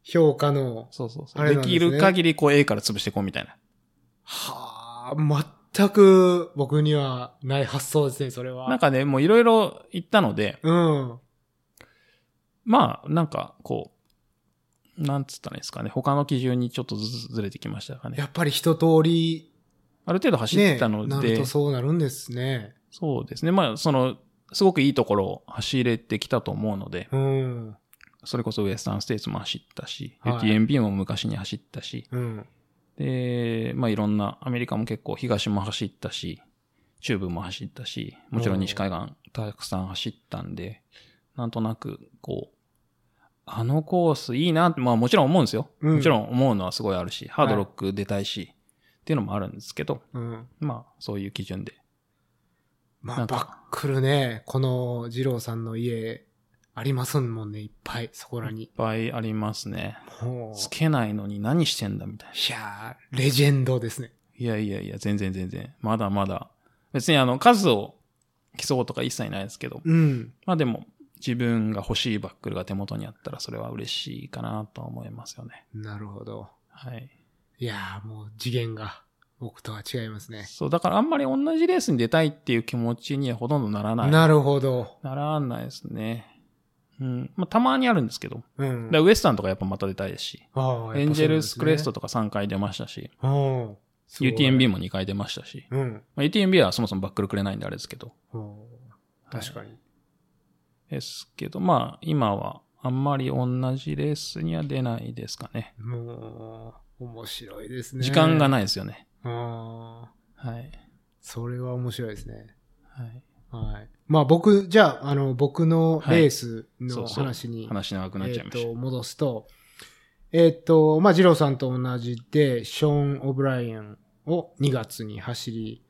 [0.01, 1.47] 評価の、そうそうそう。
[1.47, 3.55] でできる限りこう A から潰していこうみたいな。
[4.23, 8.67] はあ、全く僕にはない発想ですね、それは。
[8.67, 11.19] なんかね、もういろいろ言ったので、うん。
[12.65, 13.91] まあ、なんか、こ
[14.97, 15.89] う、なんつったらいいですかね。
[15.89, 18.17] 他の基準にちょっとずつずれてきましたかね。
[18.17, 19.53] やっぱり一通り、
[20.07, 22.73] ある程度走っね、たので、なるとそうなるんですね。
[22.91, 23.51] そうですね。
[23.51, 24.17] まあ、その、
[24.53, 27.77] すごくいいところを走れてきたと思うので、うん。
[28.23, 32.45] それこそウエスタンステーツも走ったし、はい UTMB も昔に走ったし、うん。
[32.97, 36.41] で、まあいろんな、アメリカも結構東も走ったし、
[37.01, 40.83] 中部も走ったし、もちろん西海岸たくさん走ったんで、
[41.35, 42.57] なんとなく、こう、
[43.45, 45.69] あのコースいいなって、まあもちろん思うんですよ。
[45.81, 48.53] うんもちろん思うのはすごいあるし、ハードロック出たいし、
[49.07, 50.47] っていうのもあるんですけど、うん。
[50.59, 51.73] まあそういう基準で。
[53.01, 56.25] まあ、バックルね、この二郎さんの家、
[56.75, 58.63] ありますもんね、いっぱい、そこらに。
[58.63, 59.97] いっぱいありますね。
[60.21, 62.35] もうつけないのに何してんだみたいな。
[62.35, 64.11] いやー、レジェンドですね。
[64.35, 65.73] いやいやいや、全然全然。
[65.79, 66.49] まだまだ。
[66.91, 67.95] 別にあの、数を
[68.57, 70.33] 競うとか一切ないですけど、うん。
[70.45, 75.65] まあでも、自分が欲しいバックルが手元にあったらそれは嬉しいかなとは思いますよね。
[75.73, 76.49] なるほど。
[76.69, 77.09] はい。
[77.59, 79.01] いやー、もう次元が
[79.39, 80.45] 僕とは違いますね。
[80.47, 84.11] そう、だからあんまり同じレースに出たいっていう気持ちにはほとんどならない。
[84.11, 84.97] なるほど。
[85.03, 86.25] ならないですね。
[86.99, 87.31] うん。
[87.35, 88.41] まあたまにあるんですけど。
[88.57, 90.43] うんだウエスタンとかやっぱまた出たいですし。
[90.53, 91.99] ああエンジェルスクレストと。
[91.99, 93.77] とか3回出ましたし、うん。
[94.09, 95.67] UTMB も2回出ましたし。
[95.69, 96.03] うん。
[96.15, 98.13] まあ、UTMB はそもそもバックルくれないんであれですけど。
[98.33, 98.55] うん
[99.29, 99.77] 確かに。
[100.89, 105.73] ですけど、まあ今はあんまり同じレースには出ないですかね。
[105.77, 108.03] もう、面白いですね。
[108.03, 108.49] 時間がい。
[108.49, 109.07] ないですよね。
[109.23, 110.71] ああ、はい。
[111.21, 112.55] それは面白いですね。
[112.89, 113.23] はい。
[113.51, 113.89] はい。
[114.07, 118.59] まあ僕、じゃあ、あの、僕のレースのそうそう話に、話長くなっちゃいました。
[118.59, 119.47] えっと、戻すと、
[120.31, 125.83] えっと、まあ、ジローさんと同じで、ショーン・オブライエンを2月に走り、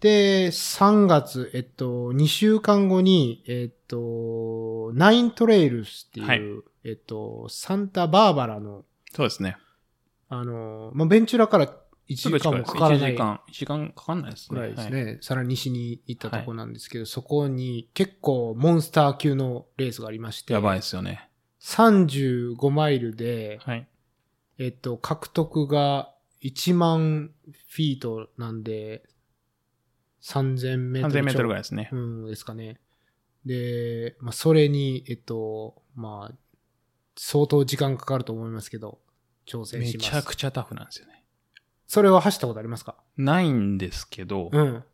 [0.00, 6.40] で、3月、えっと、2週間後に、えっと、ナイントレイルスっていう、はい
[6.84, 9.56] えっと、サンタバーバラの、そうですね。
[10.38, 11.66] あの、まあ、ベンチュラから
[12.08, 14.56] 1時間もかから1ない時間、1時間かかんないですね。
[14.56, 15.18] ぐらいですはね。
[15.20, 21.30] さらに西に行ったとこなんですけど、そこに結構モンスター級のレースがありまして、やばいですよね。
[21.60, 23.86] 35マイルで、はい。
[24.58, 29.02] えっと、獲得が1万フィートなんで、
[30.22, 31.14] 3000メートル。
[31.14, 31.62] 3000メートルぐらいい。
[31.62, 31.88] ですね。
[31.90, 32.80] うん、ですかね。
[33.46, 36.36] で、まあ、それに、えっと、まあ、
[37.16, 38.98] 相当時間かかると思いますけど、
[39.46, 40.10] 挑戦めします。
[40.10, 41.24] ちゃくちゃタフなんですよね。
[41.86, 42.96] それは走ったことありますか？
[43.16, 44.84] ないんですけど、うん。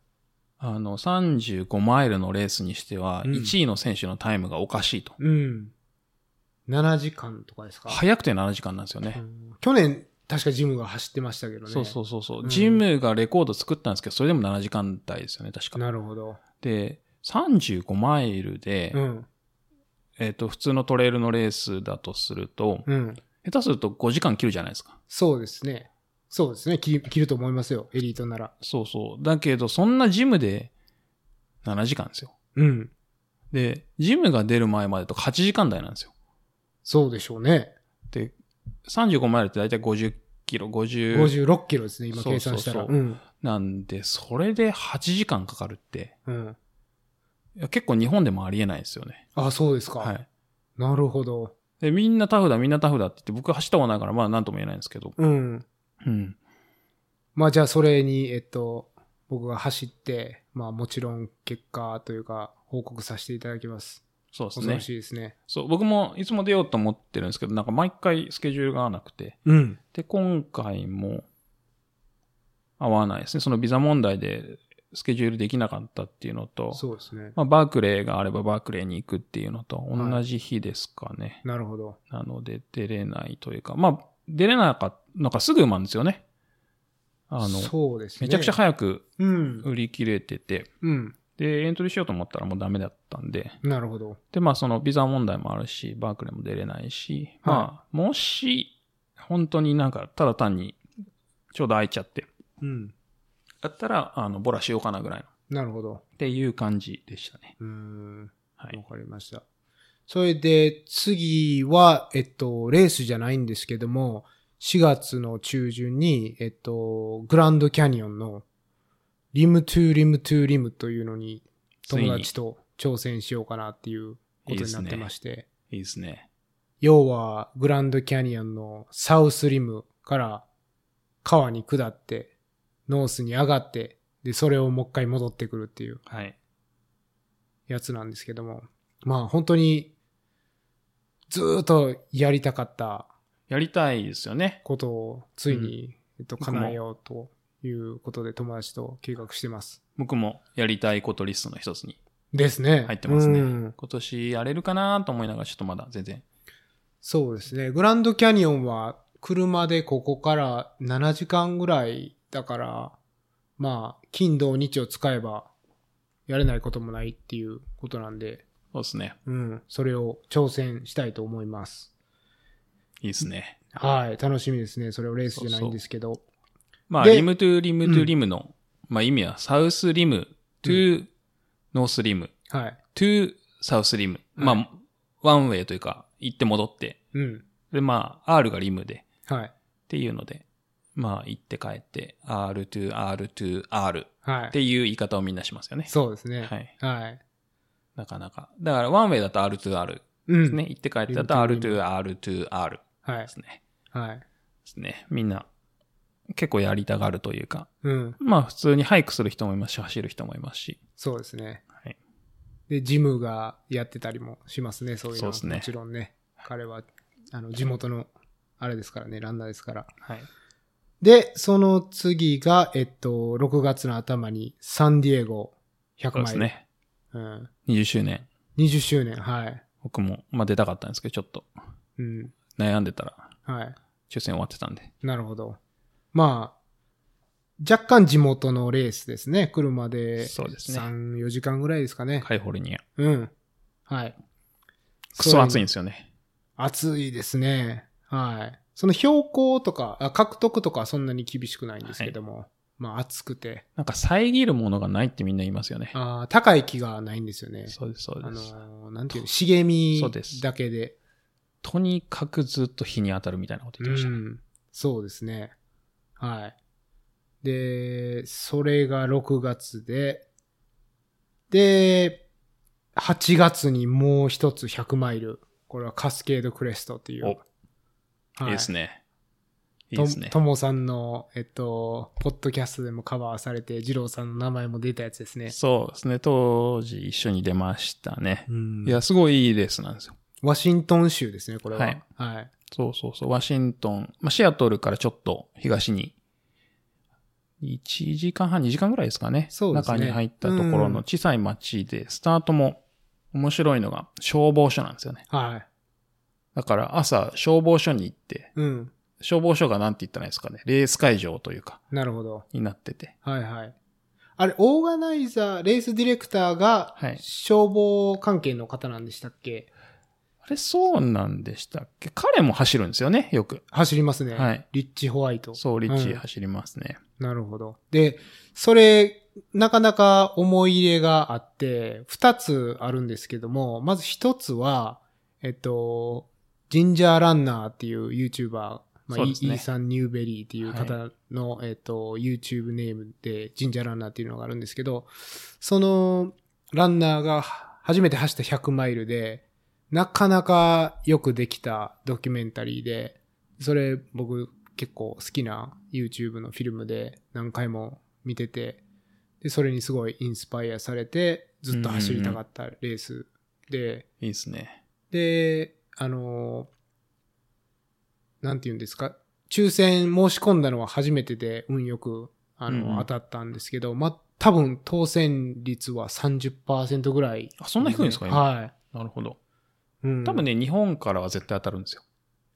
[0.57, 5.13] あの、35マイルのレースにしては、うん1位の選手のタイムがおかしいと。
[5.17, 5.71] うん。
[6.69, 7.89] 7時間とかですか？
[7.89, 9.15] 早くて7時間なんですよね。
[9.17, 11.71] うん去年、確かジムが走ってましたけどね。
[11.71, 12.45] そうそうそうそうう。
[12.45, 15.77] んジムがレコード作ったんですけど、それでも7時間台ですよね、確か。
[15.79, 16.37] なるほど。
[16.61, 19.25] で、35マイルで、うん。
[20.19, 23.15] えっ、と、普通のトレイルのレースだとすると、うん。
[23.45, 24.97] 下手すると5時間切るじゃないですか。
[25.07, 25.89] そうですね。
[26.29, 26.79] そうですね。
[26.79, 27.89] 切ると思いますよ。
[27.93, 28.53] エリートなら。
[28.61, 29.23] そうそう。
[29.23, 30.71] だけど、そんなジムで
[31.65, 32.33] 7時間ですよ。
[32.55, 32.89] うん。
[33.51, 36.13] で、ジムが出る前までと8時間台なんですよ。
[36.83, 37.73] そうでしょうね。
[38.11, 38.31] で、
[38.87, 40.13] 35マイルって大体50
[40.45, 42.81] キロ、50 56キロですね、今計算したら。
[42.81, 43.19] そうそうそううん。
[43.41, 46.55] なんで、それで8時間かかるって、うん。
[47.57, 49.27] いや結構日本でもありえないですよね。
[49.35, 49.99] あ、そうですか。
[49.99, 50.27] はい。
[50.77, 51.55] なるほど。
[51.81, 55.13] で、みんなタフだ、みんなタフだって言って、僕走ったことないから、まあなんとも言えないんですけど。
[55.17, 55.65] うん。
[56.05, 56.35] うん。
[57.33, 58.91] まあじゃあそれに、えっと、
[59.29, 64.05] 僕が走って、まあもちろん結果というか報告させていただきます。
[64.31, 64.89] そうですね恐ろし。
[64.89, 65.35] いですね。
[65.47, 69.37] そう、僕もいつも出ようと思ってるんですけど、なんか毎回スケジュールが合わなくて。
[69.45, 69.79] うん。
[69.93, 71.23] で、今回も
[72.77, 73.41] 合わないですね。
[73.41, 74.59] そのビザ問題で
[74.93, 77.31] スケジュールできなかったっていうのと、そうですね。
[77.35, 81.41] まあ、バークレーがあればバークレーに行くっていうのとはい同じ日ですかね。
[81.45, 81.97] なるほど。
[82.09, 86.25] なので出れないというか、まあ、出れなかった、なんかすぐ埋まるんですよね。
[87.29, 88.27] あの、そうですね。
[88.27, 89.61] めちゃくちゃ早くうん。
[89.63, 91.15] 売り切れてて、うん。
[91.37, 94.17] で、エントリーしようと思ったらもうダメだったんで、なるほど。
[94.33, 98.67] で、まあそのビザ問題もあるし、バークレーも出れないし、まあ、もし、
[99.17, 100.75] 本当になんか、ただ単に、
[101.53, 102.27] ちょうど空いちゃって、
[102.61, 102.93] うん。
[103.61, 106.03] だったら、あの、ボラしようかなぐらいの、っなるほど。
[106.17, 107.55] ていう感じでしたね。
[107.59, 108.23] うーん。
[108.25, 108.85] わはい。
[108.87, 109.43] かりました。
[110.07, 114.25] それで、次は、えっと、レースじゃないんですけども、
[114.59, 118.43] 4月の中旬に、えっと、グランドキャニオンの、
[119.33, 121.43] Rim to Rim to Rim というのに、
[121.89, 126.29] 友達と挑戦しようかなっていうことになってまして、いいですね。
[126.79, 130.45] 要は、グランドキャニオンのサウスリムから
[131.23, 132.30] 川に下って、
[132.91, 136.35] ノースに上がって、で、それをもう一回戻ってくるっていうはい。
[137.67, 138.63] やつなんですけども、
[139.03, 139.95] まあ本当に
[141.29, 143.07] ずーっとやりたかった
[143.47, 144.61] やりたいですよね。
[144.65, 147.31] ことをついに、えっと、叶えようと
[147.63, 149.81] いうことで友達と計画してます。
[149.97, 151.97] 僕もやりたいことリストの一つに
[152.33, 152.83] ですね。
[152.87, 153.39] 入ってますね。
[153.39, 156.21] うん今年やれるかなと思いながら、ちょっとまだ全然。
[156.99, 157.71] そうですね。
[157.71, 162.91] グランドキャニオンは車でここから7時間ぐらいだから、
[163.57, 165.45] まあ、金土日を使えば
[166.27, 169.15] やれないこともないっていうことなんで、そうですね。
[169.25, 171.93] うん、それを挑戦したいと思います。
[173.01, 173.59] いいですね。
[173.73, 174.91] はい、楽しみですね。
[174.91, 176.21] それをレースじゃないんですけど。
[176.87, 178.53] まあ、で Rim to Rim to Rim の、
[178.87, 182.77] まあ意味は、 South Rim、to North Rim、はい。
[182.95, 184.19] to South Rim。
[184.35, 184.69] まあ、
[185.21, 187.01] one way というか、行って戻って。
[187.13, 187.43] うん。
[187.71, 189.45] で、まあ、R が Rim で、はい。
[189.45, 189.51] っ
[189.87, 190.45] ていうので、
[191.01, 194.47] まあ、行って帰って、R to R to R はい。
[194.49, 195.85] っていう言い方をみんなしますよね。
[195.87, 196.43] そうですね。
[196.43, 196.77] はい。
[196.79, 197.19] はい。
[197.95, 198.49] なかなか。
[198.61, 200.43] だから、ワンウェイだと R to R うん。
[200.43, 200.67] ですね。
[200.69, 203.27] 行って帰ってだと R to R to R はいで。
[203.29, 203.63] すね。
[203.89, 204.19] はい。
[204.19, 204.25] で
[204.65, 205.07] すね。
[205.09, 205.47] みんな、
[206.35, 208.15] 結構やりたがるというか、うん。
[208.19, 210.79] まあ、普通にハイクする人もいますし、走る人もいますし。
[210.95, 211.63] そうですね。
[211.67, 211.97] はい。
[212.69, 216.15] で、ジムがやってたりもしますね、そういうのそうですねもちろんね。
[216.45, 216.83] 彼は、
[217.31, 218.05] あの、地元の、
[218.59, 219.87] あれですからね、ランナーですから。
[219.99, 220.21] はい。
[221.01, 225.53] で、その次が、えっと、6月の頭にサンディエゴ
[225.99, 226.39] 100そうマイル。
[226.39, 226.67] ですね。
[227.13, 227.49] うん。
[227.67, 228.27] 20周年。
[228.57, 229.63] 20周年、はい。
[229.83, 231.43] 僕も、まあ出たかったんですけど、ちょっと
[231.97, 232.31] うん。
[232.57, 233.75] 悩んでたら、はい。
[234.09, 234.91] 抽選終わってたんで。
[235.01, 235.57] なるほど。
[236.13, 236.61] まあ、
[237.69, 239.47] 若干地元のレースですね。
[239.47, 240.27] 車で。
[240.27, 242.21] そうですね3、4時間ぐらいですかね。
[242.25, 242.79] カイフォルニア。
[242.97, 243.29] うん。
[243.83, 244.15] はい。
[245.17, 246.11] クソ暑いんですよね。
[246.55, 247.85] 暑いですね。
[248.07, 248.60] はい。
[248.73, 255.91] その標高とか、あ獲得とかはそんなに厳しくないんですけども、まあ暑くて、なんか遮るものがないってみんな言いますよね。
[255.93, 257.67] あー高い木がないんですよね。
[257.67, 258.53] そうです、そうあです。
[258.53, 260.01] のーなんていうの、茂み
[260.41, 260.97] だけで。
[261.63, 264.15] とにかくずっと日に当たるみたいなこと言ってましたね。
[264.15, 264.39] うん。
[264.71, 265.51] そうですね。
[266.15, 266.55] はい。
[267.43, 270.27] で、それが6月で、
[271.51, 272.29] で、
[272.95, 275.41] 8月にもう一つ100マイル。
[275.67, 277.37] これはカスケードクレストっていう。
[278.39, 279.01] おいいですね。
[279.91, 280.39] いいですねと。
[280.39, 285.49] もさんの、えっと、ポッドキャストでもカバーされて、二郎さんの名前も出たやつですね。
[285.49, 286.19] そうですね。
[286.19, 288.45] 当時一緒に出ましたね。
[288.49, 290.15] うんいや、すごいいいレースなんですよ。
[290.41, 291.85] ワシントン州ですね、これは。
[291.85, 292.03] はい。
[292.15, 292.51] はい。
[292.73, 293.29] そうそうそう。
[293.29, 296.15] ワシントン、まあ、シアトルからちょっと東に、
[297.61, 299.47] 1時間半、2時間ぐらいですかね。
[299.51, 302.81] そうですね中に入ったところの小さい町で、スタートも
[303.33, 305.25] 面白いのが消防署なんですよね。
[305.27, 305.70] はい。
[306.55, 308.91] だから朝消防署に行って、うん。
[309.21, 310.61] 消防署がなんて言ったらいいですかね。
[310.65, 312.43] レース会場というか、なるほど。
[312.53, 313.15] になってて。
[313.21, 313.73] はいはい。
[314.37, 319.67] あれ、オーガナイザー、レースディレクターがはい、消防関係の方なんでしたっけ？
[320.41, 322.09] あれ、そうなんでしたっけ？
[322.15, 323.61] 彼も走るんですよね、よく。
[323.69, 324.33] 走りますね。
[324.33, 325.53] はいリッチホワイト。
[325.53, 326.97] そう、リッチうん走りますね。
[327.19, 327.77] なるほど。
[327.91, 328.17] で、
[328.55, 334.99] それ、なかなか思い入れがあって、二つあるんですけども、まず一つは、
[335.43, 336.30] えっと、
[336.71, 339.25] ジンジャーランナーっていう YouTuber、まあ、ね。
[339.25, 345.05] ーサン・ニューベリーっていう方の、えっと、YouTube ネームでジンジャーランナーっていうのがあるんですけど、
[345.59, 346.33] その
[346.71, 349.45] ランナーが初めて走った100マイルで、
[349.91, 353.19] なかなかよくできたドキュメンタリーで、
[353.59, 358.81] それ僕結構好きな YouTube のフィルムで何回も見てて、
[359.41, 363.25] で、それにすごいインスパイアされて、ずっと走りたかったレース
[363.69, 364.85] で、いいですね。
[365.11, 366.67] で、あの、
[368.41, 369.15] なんて言うんですか、
[369.49, 378.27] 抽選申し込んだのは初めてで運よく、あの、うんうん当たったんですけど、ま、多分当選率は30%ぐらい、あそんな低いんですか？
[378.27, 378.73] 今はい。
[378.93, 379.37] なるほど。
[380.03, 382.01] うん多分ね、日本からは絶対当たるんですよ。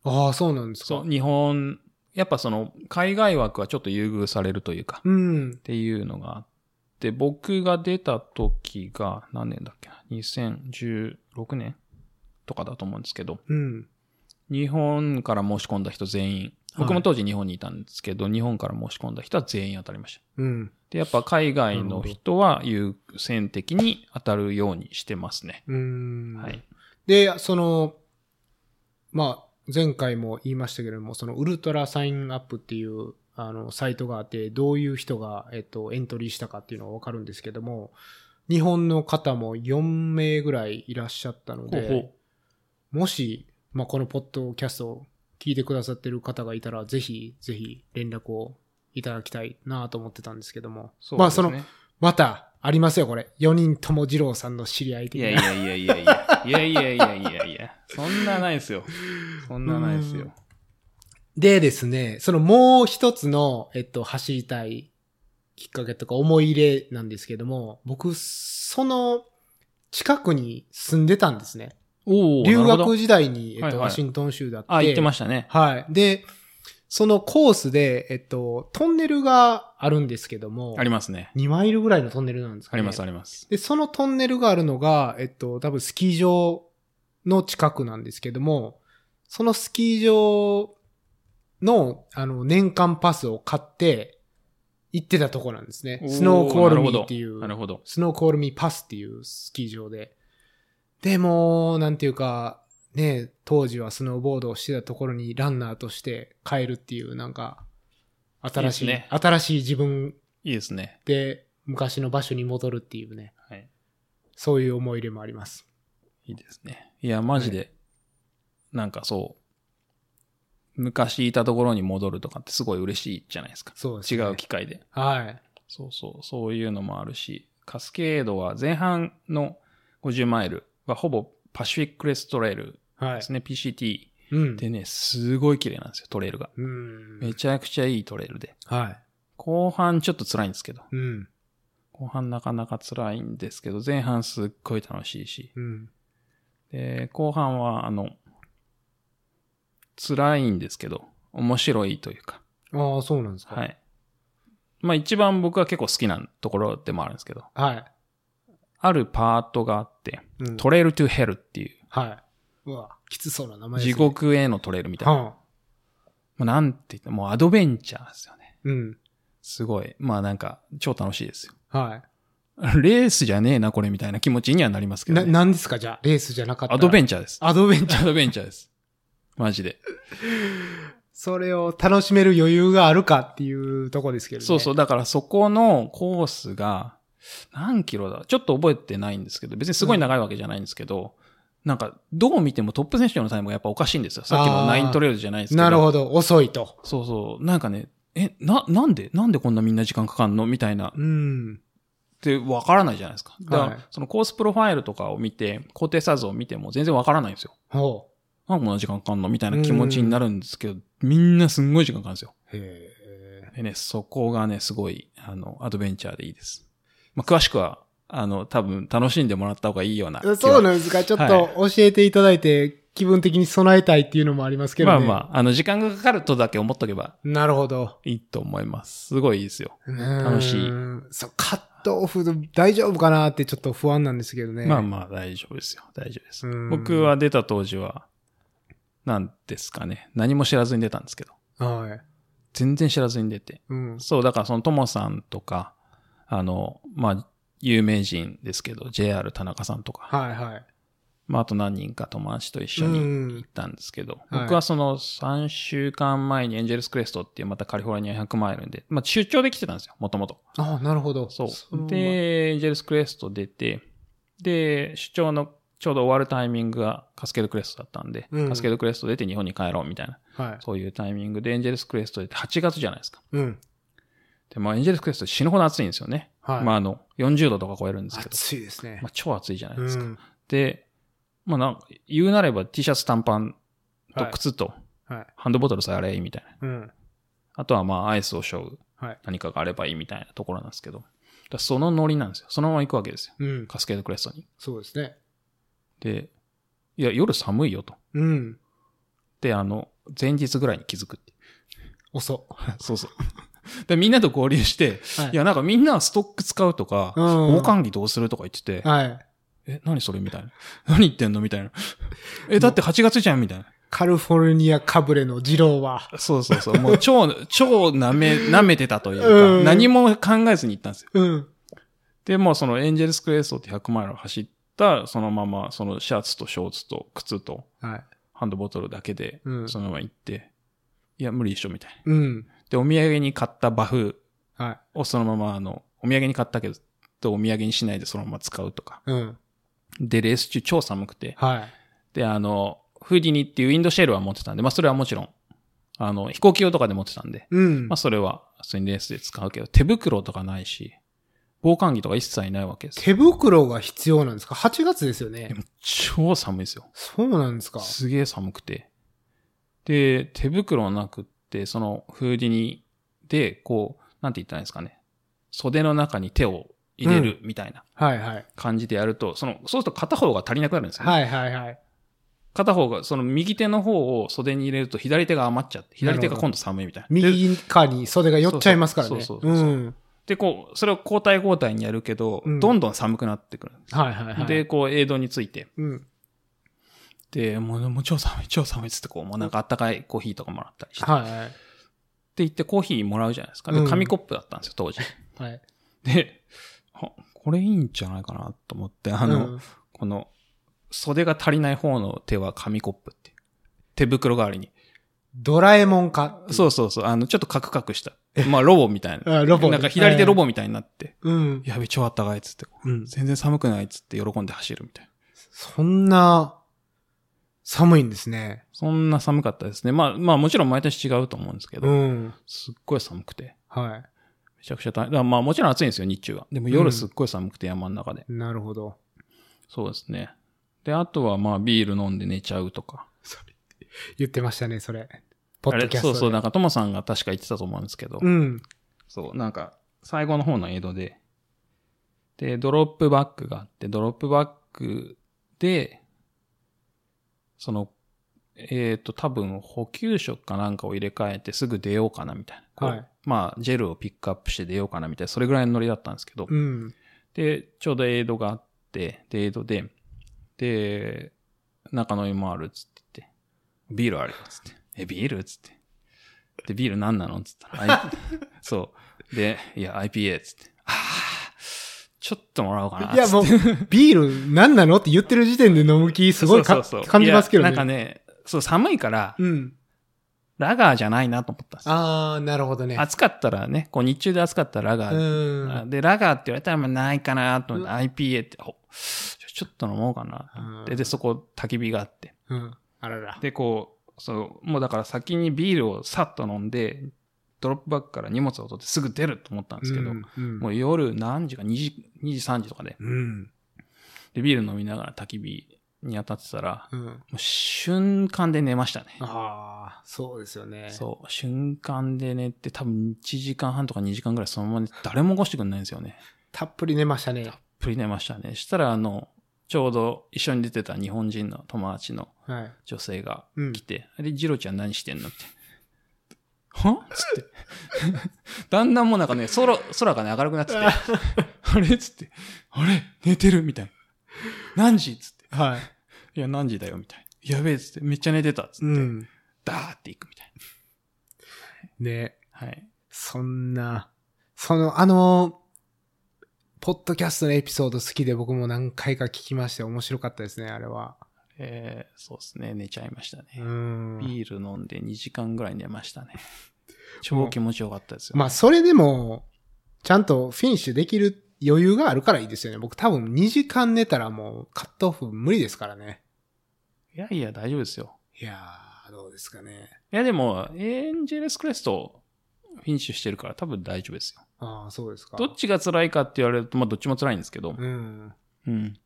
[0.04, 0.86] ああ、そうなんですか。
[0.88, 1.80] そう、日本、
[2.14, 5.58] やっぱその、海外枠はちょっと優遇されるというか、っうん。
[5.58, 6.48] ていうのがあっ
[7.00, 11.76] て、僕が出た時が、何年だっけな ?2016 年？
[12.46, 13.88] とかだと思うんですけど、うん。
[14.52, 20.22] 日本から申し込んだ人全員、僕も当時日本にいたんですけど、日本から申し込んだ人は全員当たりました。
[20.38, 20.72] うん。
[20.90, 25.64] で、やっぱ海外の人は優先的に当たるようにしてますね。
[25.68, 26.36] うん。
[26.42, 26.62] はい。
[27.08, 27.96] で、その、
[29.12, 37.92] まあ、前回も言いましたけれども、そのウルトラサインアップっていう、あの、サイトがあって、どういう人が、えっと、エントリーしたかっていうのがわかるんですけども、
[38.48, 42.12] 日本の方も4名ぐらいいらっしゃったので、
[42.96, 45.06] もし、まあ、このポッドキャストを
[45.40, 48.56] 聞いてくださってる方がいたら、ぜひ、ぜひ連絡を
[48.94, 50.94] いただきたいなと思ってたんですけども。
[51.12, 51.64] うまあ、その、ね
[52.00, 53.28] また、ありますよ、これ。
[53.40, 55.30] 4人とも二郎さんの知り合い的な。
[55.30, 56.44] いやいやいやいやいや。
[56.46, 57.76] いやいやいやいやいや。
[57.90, 58.84] そんなないですよ。
[59.48, 60.34] そんなないですよ。
[61.38, 64.90] でですね、そのもう一つの、えっと、走りたい
[65.58, 69.26] きっかけとか思い入れなんですけども、僕、その
[69.92, 71.76] 近くに住んでたんですね。
[72.06, 74.68] お留学時代に、えっと、ワシントン州だって。
[74.70, 75.48] あ、言ってましたね。
[75.50, 75.86] はい。
[75.90, 76.24] で、
[76.88, 81.32] そのコースで、えっと、トンネルがあるんですけども、ありますね。
[81.36, 82.80] 2マイルぐらいのトンネルなんですかね。
[82.80, 83.50] ありますあります。
[83.50, 86.64] で、そのトンネルがあるのが、えっと、多分スキー場
[87.26, 88.80] の近くなんですけども、
[89.28, 90.76] そのスキー場
[91.62, 94.20] の、あの、年間パスを買って、
[94.94, 96.02] 行ってたとこなんですね。
[96.08, 97.82] スノーコールミーっていう、なるほど。
[97.84, 100.16] スノーコールミーパスっていうスキー場で。
[101.06, 102.64] でも、なんていうか、
[102.96, 107.64] ね、当時はスノーボードをしてたところにランナーとして帰るっていう、なんか、
[108.42, 111.02] 新しい、いいね新しい自分いいですね。
[111.06, 113.70] で昔の場所に戻るっていうね、はい。
[114.36, 115.68] そういう思い入れもあります。
[116.26, 116.92] いいですね。
[117.04, 117.72] いや、マジで、
[118.72, 119.36] なんかそ
[120.76, 123.74] う、昔いたところに戻るとかってすごい嬉しいじゃないですか。
[123.76, 124.24] そうですね。
[124.24, 124.82] 違う機会で。
[124.90, 125.42] はい。
[125.68, 129.60] そうそう、そういうのもあるし、カスケードは前半の
[130.02, 133.34] 50マイルはほぼパシフィックレストレールはいです。
[133.34, 134.58] ね、PCT うん。
[134.58, 136.50] でね、すごい綺麗なんですよ、トレイルが。
[136.56, 137.20] うん。
[137.20, 138.56] めちゃくちゃいいトレイルで。
[138.66, 139.00] はい。
[139.38, 141.28] 後半ちょっと辛いんですけど、うん。
[141.92, 145.90] 後半なかなか辛いんですけど、前半すっごい楽しいし、うん。
[146.72, 148.10] で、後半はあの、
[149.96, 152.42] 辛いんですけど、面白いというか、
[152.74, 153.56] ああ、そうなんですか。
[153.56, 153.78] はい。
[154.82, 157.86] まあ一番僕は結構好きなところでもあるんですけど、はい。
[158.86, 162.06] あるパートがあって、うんトレイルトゥヘルっていう、は
[162.66, 162.70] い。
[162.70, 163.82] うわ、きつそうな名前。
[163.82, 165.14] 地獄へのトレイルみたいな。
[165.14, 165.36] はあ。
[166.38, 168.58] まあ、なんて言ってもうアドベンチャーですよね。
[168.64, 168.98] うん。
[169.42, 169.96] すごい。
[170.00, 171.54] まあなんか、超楽しいですよ。
[171.70, 172.02] は
[172.82, 175.16] レースじゃねえな、これみたいな気持ちにはなりますけい。
[175.16, 175.32] ど、な、ね。
[175.32, 175.78] なんですか？
[175.78, 176.76] じゃあ、レースじゃなかったら。
[176.76, 177.38] アドベンンチャーです。
[177.42, 178.02] アドベンチャー。
[178.02, 178.72] アドベンチャーです。
[179.38, 179.80] マジで。
[181.14, 184.46] それを楽しめる余裕があるかっていうとこですけどね。
[184.46, 184.76] そうそう。
[184.76, 186.95] だからそこのコースが、
[187.54, 188.24] 何キロだ？
[188.28, 191.16] ちょっと覚えてないんですけど、別にすごい長いわけじゃないんですけど、
[191.64, 194.24] なんか、どう見てもトップ選手のタイムがやっぱおかしいんですよ。
[194.26, 195.64] さっきのナイントレイルじゃないですけど。
[195.64, 196.12] なるほど。
[196.12, 196.78] 遅いと。
[196.84, 197.44] そうそう。
[197.44, 199.10] なんかね、え、な、なんで？
[199.14, 200.46] なんでこんなみんな時間かかんの？
[200.46, 200.94] みたいな。
[200.96, 201.56] うん。
[201.56, 203.36] ってわからないじゃないですか。
[203.42, 207.56] だから、はいそのコースプロファイルとかを見て、高低差図を見ても全然わからないんですよ。
[207.70, 208.08] ほ
[208.48, 209.30] なんでこんな時間かかんの？
[209.30, 212.36] みたいな気持ちになるんですけど、みんなすんごい時間かかるんですよ。
[212.54, 212.58] う。
[212.58, 216.68] へでね、そこがね、すごい、あの、アドベンチャーでいいです。
[217.16, 220.22] まあ、詳しくは、あの、多分楽しんでもらった方がいいような。
[220.36, 225.00] そうなんですかちょっと教えていただいて、気分的に備えたいっていうのもありますけどね。
[225.00, 228.00] まあまあ、あの、時間がかかるとだけ思っとけばなるほど。
[228.06, 229.08] いいと思います。
[229.08, 229.78] すごいいいですよ。
[229.86, 230.72] 楽しい
[231.12, 232.24] そう、カットオフ
[232.56, 234.66] 大丈夫かなってちょっと不安なんですけどね。
[234.66, 235.84] まあまあ、大丈夫ですよ。
[235.94, 236.70] 大丈夫ですうん。
[236.70, 238.06] 僕は出た当時は、
[239.06, 240.10] なんですかね。
[240.16, 241.34] 何も知らずに出たんですけど。
[241.66, 242.02] はい。
[242.54, 243.62] 全然知らずに出て。
[243.70, 244.00] うん。
[244.00, 245.75] そう、だからそのともさんとか、
[246.28, 247.28] あの、まあ、
[247.62, 250.66] 有名人ですけど、JR 田中さんとか、はいはい。
[251.28, 260.40] まあ、あと何人か友達と一緒にうん行ったんですけど、はい僕はその3週間前にエンジェルスクレストっていうまたカリフォルニア100マイルで、まあ、出張で来てたんですよ、もともと。
[260.58, 261.30] あなるほど。
[261.30, 261.78] そう。
[261.78, 263.82] ので、エンジェルスクレスト出て、
[264.42, 270.58] で、出張のちょうど終わるタイミングがカスケードクレストだったんで、うんカスケードクレスト出て日本に帰ろうみたいな、はい。
[270.62, 273.22] そういうタイミングでエンジェルスクレスト出て8月じゃないですか。
[273.32, 273.60] うん。
[274.50, 276.32] で、まあエンジェルスクレスト死ぬほど暑いんですよね。
[276.42, 276.64] はい。
[276.64, 279.12] まああの、40度とか超えるんですけど、暑いですねまあ。
[279.14, 280.04] 超暑いじゃないですか。
[280.04, 280.20] うん。
[280.48, 280.88] で、
[281.46, 283.56] まあなんか言うなれば T シャツ短パン
[284.16, 284.74] とはい靴と
[285.08, 285.28] はい。
[285.36, 286.68] ハンドボトルさえあればいいみたいな。
[286.68, 286.92] うん。
[287.56, 289.20] あとはまあアイスを背負うはい。
[289.26, 291.04] 何かがあればいいみたいなところなんですけど、
[291.50, 292.48] だそのノリなんですよ。
[292.50, 293.36] そのまま行くわけですよ。
[293.40, 293.68] うん。
[293.68, 294.48] カスケードクレストに。
[294.58, 295.18] そうですね。
[296.00, 296.30] で、
[296.98, 297.96] いや、夜寒いよと。
[298.14, 298.58] うん。
[299.42, 299.90] で、あの、
[300.20, 301.34] 前日ぐらいに気づくって。
[302.14, 302.48] 遅。
[302.80, 303.12] そうそう。
[303.88, 309.26] で、みんなと合流して、はいい、や、なんかみんなはストック使うとか、うん防寒着どうするとか言ってて、はい。
[309.68, 310.52] え、何それみたいな。
[310.88, 311.72] 何言ってんのみたいな。
[312.50, 313.66] え、だって8月じゃんみたいな。
[313.90, 316.10] カリフォルニアかぶれの二郎は。
[316.18, 316.80] そうそうそう。
[316.80, 321.10] もう超、 超舐め、舐めてたというか、うん何も考えずに行ったんですよ。
[321.14, 321.48] うん。
[322.26, 328.04] で、もうそのエンジェルスクレストって100マイルを走った、そのまま、そのシャツとショーツと靴とはい。
[328.34, 330.50] ハンドボトルだけでう、んそのまま行って、
[331.18, 332.14] いや、無理でしょ、みたいな。
[332.14, 332.48] うん。
[332.70, 334.22] で、お土産に買ったバフ
[334.56, 335.00] はい。
[335.00, 336.76] をそのまま、あの、お土産に買ったけど、
[337.22, 339.02] とお土産にしないでそのまま使うとか。
[339.06, 339.38] うん。
[340.00, 341.36] で、レース中超寒くて。
[341.38, 341.74] はい。
[342.14, 345.30] で、あの、フーディニっていうウィンドシェルは持ってたんで、まあそれはもちろん、
[345.98, 347.98] あの、飛行機用とかで持ってたんで、うんまあ。
[347.98, 350.96] それは普通にレースで使うけど、手袋とかないし、
[351.62, 353.02] 防寒着とか一切ないわけです。
[353.02, 355.48] 手袋が必要なんですか ?8 月ですよね。
[355.48, 356.86] でも超寒いですよ。
[356.94, 358.90] そうなんですかすげえ寒くて。
[359.86, 361.35] で、手袋なくって、
[361.66, 362.84] そのフーディニ
[363.28, 365.00] で、こう、なんて言ったらいいんですかね。
[365.52, 366.68] 袖の中に手を
[366.98, 368.46] 入れるみたいなはいはい。
[368.56, 371.12] 感じでやると、その、そうすると片方が足りなくなるんですよ、ね。
[371.12, 371.80] はいはいはい。
[372.54, 377.08] 片方が、その右手の方を袖に入れると左手が余っちゃって、左手が今度寒いみたいな。
[377.10, 379.10] で右側に袖が寄っちゃいますからね。
[379.10, 379.96] そうそうそうそううん。
[380.26, 383.96] で、こう、それを交代交代にやるけど、うんどんどん寒くなってくるんです。
[383.96, 384.46] はいはいはい。
[384.48, 386.08] で、こう、エイドについて、うん。
[387.36, 391.48] で、もう、もう超寒い、超寒いっつって、こう、もうなんかあったかいコーヒーとかもらったりして、はいはい。
[391.48, 391.56] って
[392.38, 393.74] 言ってコーヒーもらうじゃないですか。
[393.74, 395.00] でうん、紙コップだったんですよ、当時。
[395.38, 395.62] はい。
[396.04, 396.44] で、
[396.94, 399.60] あこれいいんじゃないかなと思って、あの、うん
[399.92, 400.30] この、
[400.92, 403.34] 袖が足りない方の手は紙コップって。
[403.96, 404.72] 手袋代わりに。
[405.36, 406.42] ドラえもんか？
[406.52, 407.06] そうそうそう。
[407.06, 408.14] あの、ちょっとカクカクした。
[408.48, 409.40] まあ、ロボみたいな。
[409.40, 411.64] あロボなんか左手ロボみたいになって、うん。
[411.66, 413.06] やべ、超あったかいっつって、うん。
[413.06, 415.12] 全然寒くないっつって喜んで走るみたいな。
[415.52, 416.56] そんな、
[417.68, 418.64] 寒いんですね。
[418.74, 419.92] そんな寒かったですね。
[419.92, 422.34] まあ、まあもちろん毎年違うと思うんですけど、うん。
[422.46, 423.56] すっごい寒くて。
[423.68, 424.04] は
[424.58, 425.30] めちゃくちゃ大変。
[425.30, 426.48] まあもちろん暑いんですよ、日中は。
[426.52, 428.24] でも夜すっごい寒くて山の中で。
[428.30, 428.32] い。
[428.32, 428.98] なるほど。
[429.68, 430.30] そうですね。
[430.84, 433.08] で、あとはまあビール飲んで寝ちゃうとか。
[434.18, 435.10] 言ってましたね、それ。
[435.64, 436.14] ポッドキャストで。
[436.14, 438.62] そうそう、なんかトモさんが確か言ってたと思うんですけど、うん。
[439.08, 441.20] そう、なんか最後の方の江戸で、
[442.38, 445.18] で、ドロップバッグがあって、ドロップバッグ
[445.58, 446.04] で、
[447.66, 447.90] その、
[448.56, 452.88] えっ、と、多分補給食かなんかを入れ替えてすぐ出ようかなみたいな。
[452.88, 456.46] はいまあ、ジェルをピックアップして出ようかなみたいな、それぐらいのノリだったんですけど。
[456.48, 456.94] うん。
[457.34, 459.86] で、ちょうどエイドがあって、で、エイドで、
[460.58, 461.34] で、
[461.92, 463.30] 中飲みもあるっつってて、
[463.90, 464.78] ビールあるよっつって。
[464.96, 465.72] え、ビールっつって。
[466.68, 468.12] で、ビール何なのっつったら、
[468.62, 468.94] そ
[469.32, 469.36] う。
[469.36, 470.72] で、いや、IPA っつって。
[472.26, 473.14] ああ、ちょっともらおうかな。
[473.14, 473.44] いや、もう、
[473.90, 476.84] ビール何なのって言ってる時点で飲む気すごい感
[477.24, 477.70] じますけどね。
[477.70, 479.74] なんかね、そう、寒いから、うん。
[480.58, 481.96] ラガーじゃないなと思ったんですよ。
[481.96, 482.96] あー、なるほどね。
[482.98, 485.86] 暑かったらね、こう日中で暑かったらラガうー。
[485.86, 485.90] ん。
[485.90, 488.76] で、ラガーって言われたらまあないかなと思って、IPA って、お
[489.54, 490.92] ちょっと飲もうかなと思って。
[490.92, 492.36] うんで、そこ焚き火があって。
[492.50, 492.74] うん。
[493.02, 493.38] あらら。
[493.42, 497.04] で、こう、そう、もうだから先にビールをさっと飲んで、
[497.66, 503.50] ドロップバッグから荷物を取ってすぐ出ると思ったんですけど、うんうんもう夜何時か、2時、2時3時とかで、うん。
[504.36, 505.68] で、ビール飲みながら焚き火
[506.04, 507.06] に当たってたら、うん。
[507.06, 509.18] もう瞬間で寝ましたね。
[509.22, 510.90] ああ、そうですよね。
[510.92, 516.20] そう、瞬間で寝て、多分1時間半とか2時間ぐらいそのまま誰も起こしてくんないんですよね。
[516.52, 517.46] たっぷり寝ましたね。
[517.46, 518.54] たっぷり寝ましたね。
[518.54, 519.30] したら、あの、
[519.68, 522.74] ちょうど一緒に出てた日本人の友達のはい。
[522.86, 525.38] 女性がうん来て、あれ、ジロちゃん何してんのって。
[526.76, 527.08] は？
[527.14, 527.50] つって。
[528.70, 531.98] だんだんもうなんかね、空、空がね、明るくなってて、あれ？
[531.98, 532.32] つって、
[532.72, 533.04] あれ？
[533.24, 533.64] 寝てる？
[533.64, 533.92] みたいな。
[534.76, 535.18] 何時？
[535.18, 535.56] つって。
[535.56, 535.80] はい。
[536.38, 536.98] いや、何時だよ？
[536.98, 537.58] みたいな。
[537.58, 538.70] やべえつって、めっちゃ寝てた？
[538.72, 539.28] つって、うん。
[539.64, 540.52] ダーっていくみたい
[542.00, 542.38] ね。
[542.60, 542.68] な。
[542.68, 542.88] はい。
[543.10, 544.12] そんな、
[544.56, 545.62] その、あの、
[546.82, 551.18] ポッドキャストのエピソード好きで僕も何回か聞きまして面白かったですね、あれは。
[551.58, 553.46] えー、そうですね、寝ちゃいましたね。
[553.60, 554.20] うん。
[554.20, 556.34] ビール飲んで2時間ぐらい寝ましたね。
[557.22, 558.38] 超気持ちよかったですよ。
[558.38, 559.48] まあ、それでも、
[560.04, 562.80] ちゃんとフィニッシュできる余裕があるからいいですよね。
[562.80, 566.22] 僕多分2時間寝たらもうカットオフ無理ですからね。
[567.16, 568.18] いやいや、大丈夫ですよ。
[568.40, 569.90] いやー、どうですかね。
[570.12, 572.22] いや、でも、エンジェルスクレスト、
[572.76, 574.42] フィニッシュしてるから多分大丈夫ですよ。
[574.60, 575.38] ああ、そうですか。
[575.38, 577.72] どっちが辛いかって言われると、まあどっちも辛いんですけど。
[577.72, 578.34] うん。
[578.68, 579.00] うん。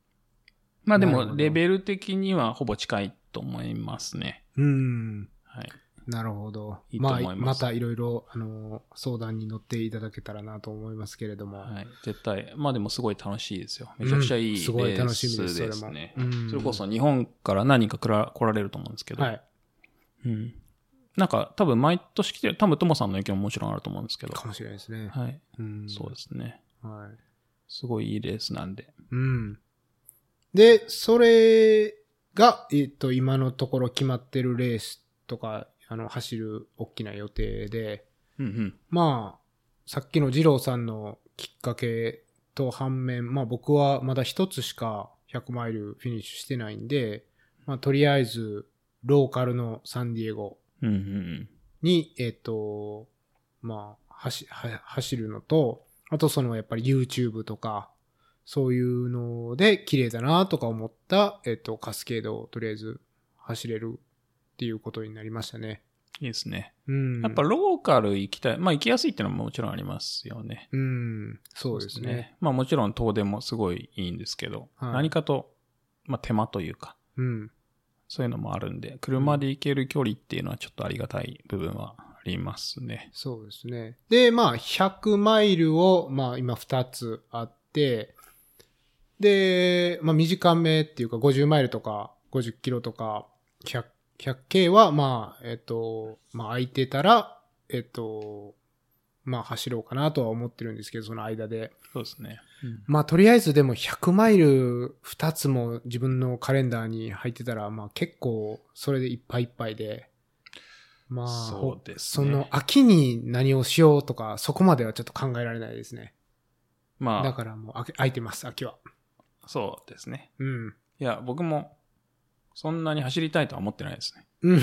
[0.86, 4.44] まあでも、レベル的にはほぼ近いと思いますね。
[4.58, 5.30] うん。
[5.44, 5.70] はい。
[6.08, 6.80] なるほど。
[6.92, 11.60] いいと思いますあ、またいろいろ、あの、相談に乗っていただけたらなと思いますけれども。
[11.60, 11.88] はい。
[12.02, 12.54] 絶対。
[12.56, 13.92] まあでもすごい楽しいですよ。
[14.00, 16.14] めちゃくちゃいいレースうんすごい楽しみですね。
[16.18, 19.24] うんそれこそ日本から何人か来ら来られると思うんですけど。
[19.24, 19.42] はい。
[20.26, 20.54] うん。
[21.16, 24.34] なんか多分毎年来てる、多分トモさんの影響ももちろんあると思うんですけど。
[24.34, 25.10] かもしれないですね。
[25.10, 25.40] はい。
[25.60, 25.90] うん。
[25.90, 26.64] そうですね。
[26.82, 27.18] はい。
[27.68, 28.94] すごいいいレースなんで。
[29.12, 29.60] うん。
[30.54, 31.96] で、それ
[32.34, 38.06] が、えっと、今のところ決まってるレースとか、あの、走る大きな予定で、
[38.38, 38.76] うんうん。
[38.90, 39.40] まあ、
[39.86, 42.24] さっきの二郎さんのきっかけ
[42.56, 47.26] と反面、まあ僕はまだ一つしか100マイルフィニッシュしてないんで、
[47.66, 48.66] まあとりあえず、
[49.04, 50.58] ローカルのサンディエゴ。
[51.82, 53.08] に、えっ、と、
[53.62, 57.90] まあ、走、は走るのと、あとそのやっぱり YouTube とか、
[58.52, 63.00] そういうので綺麗だなとか思った、えっ、と、カスケードをとりあえず
[63.38, 65.84] 走れるっていうことになりましたね。
[66.20, 66.74] いいですね。
[66.88, 67.22] うん。
[67.22, 68.58] やっぱローカル行きたい。
[68.58, 70.68] まあ行きやすいっていうのももちろんありますよね。
[70.72, 72.36] うん、そうですね。。
[72.40, 75.54] まあもちろん東電もすごいいいんですけど、はい何かと、
[76.06, 77.52] まあ手間というか、うん。
[78.08, 83.12] そういうのもあるんで、車で行ける距離っていうのはちょっとありがたい部分はありますね。
[83.14, 83.96] そうですね。
[84.10, 88.16] で、まあ、100マイルを、まあ、今2つあって、
[89.20, 93.28] で、まあ、短めっていうか、50マイルとか、50キロとか、
[93.66, 93.86] 100、
[94.20, 97.40] 100K は、まあ、えっと、まあ、空いてたら、
[97.70, 98.56] えっと、
[99.26, 101.72] まあ、走ろうかなとは思ってるんですけど、その間で。
[101.94, 102.40] そうですね。
[102.88, 110.10] まあ、とりあえずでも100マイル2つも自分のカレンダーに入ってたら、まあ、結構、それでいっぱいいっぱいで、
[111.08, 116.14] まあ、そうですねその秋に何をしようとか、そこまではちょっと考えられないですね。
[117.00, 118.76] まあ、だからもう空いてます、秋は。
[119.50, 120.30] そうですね。
[120.38, 120.74] うん。
[121.00, 121.76] いや、僕も、
[122.54, 124.28] そんなに走りたいとは思ってないですね。
[124.44, 124.60] うん。
[124.60, 124.62] い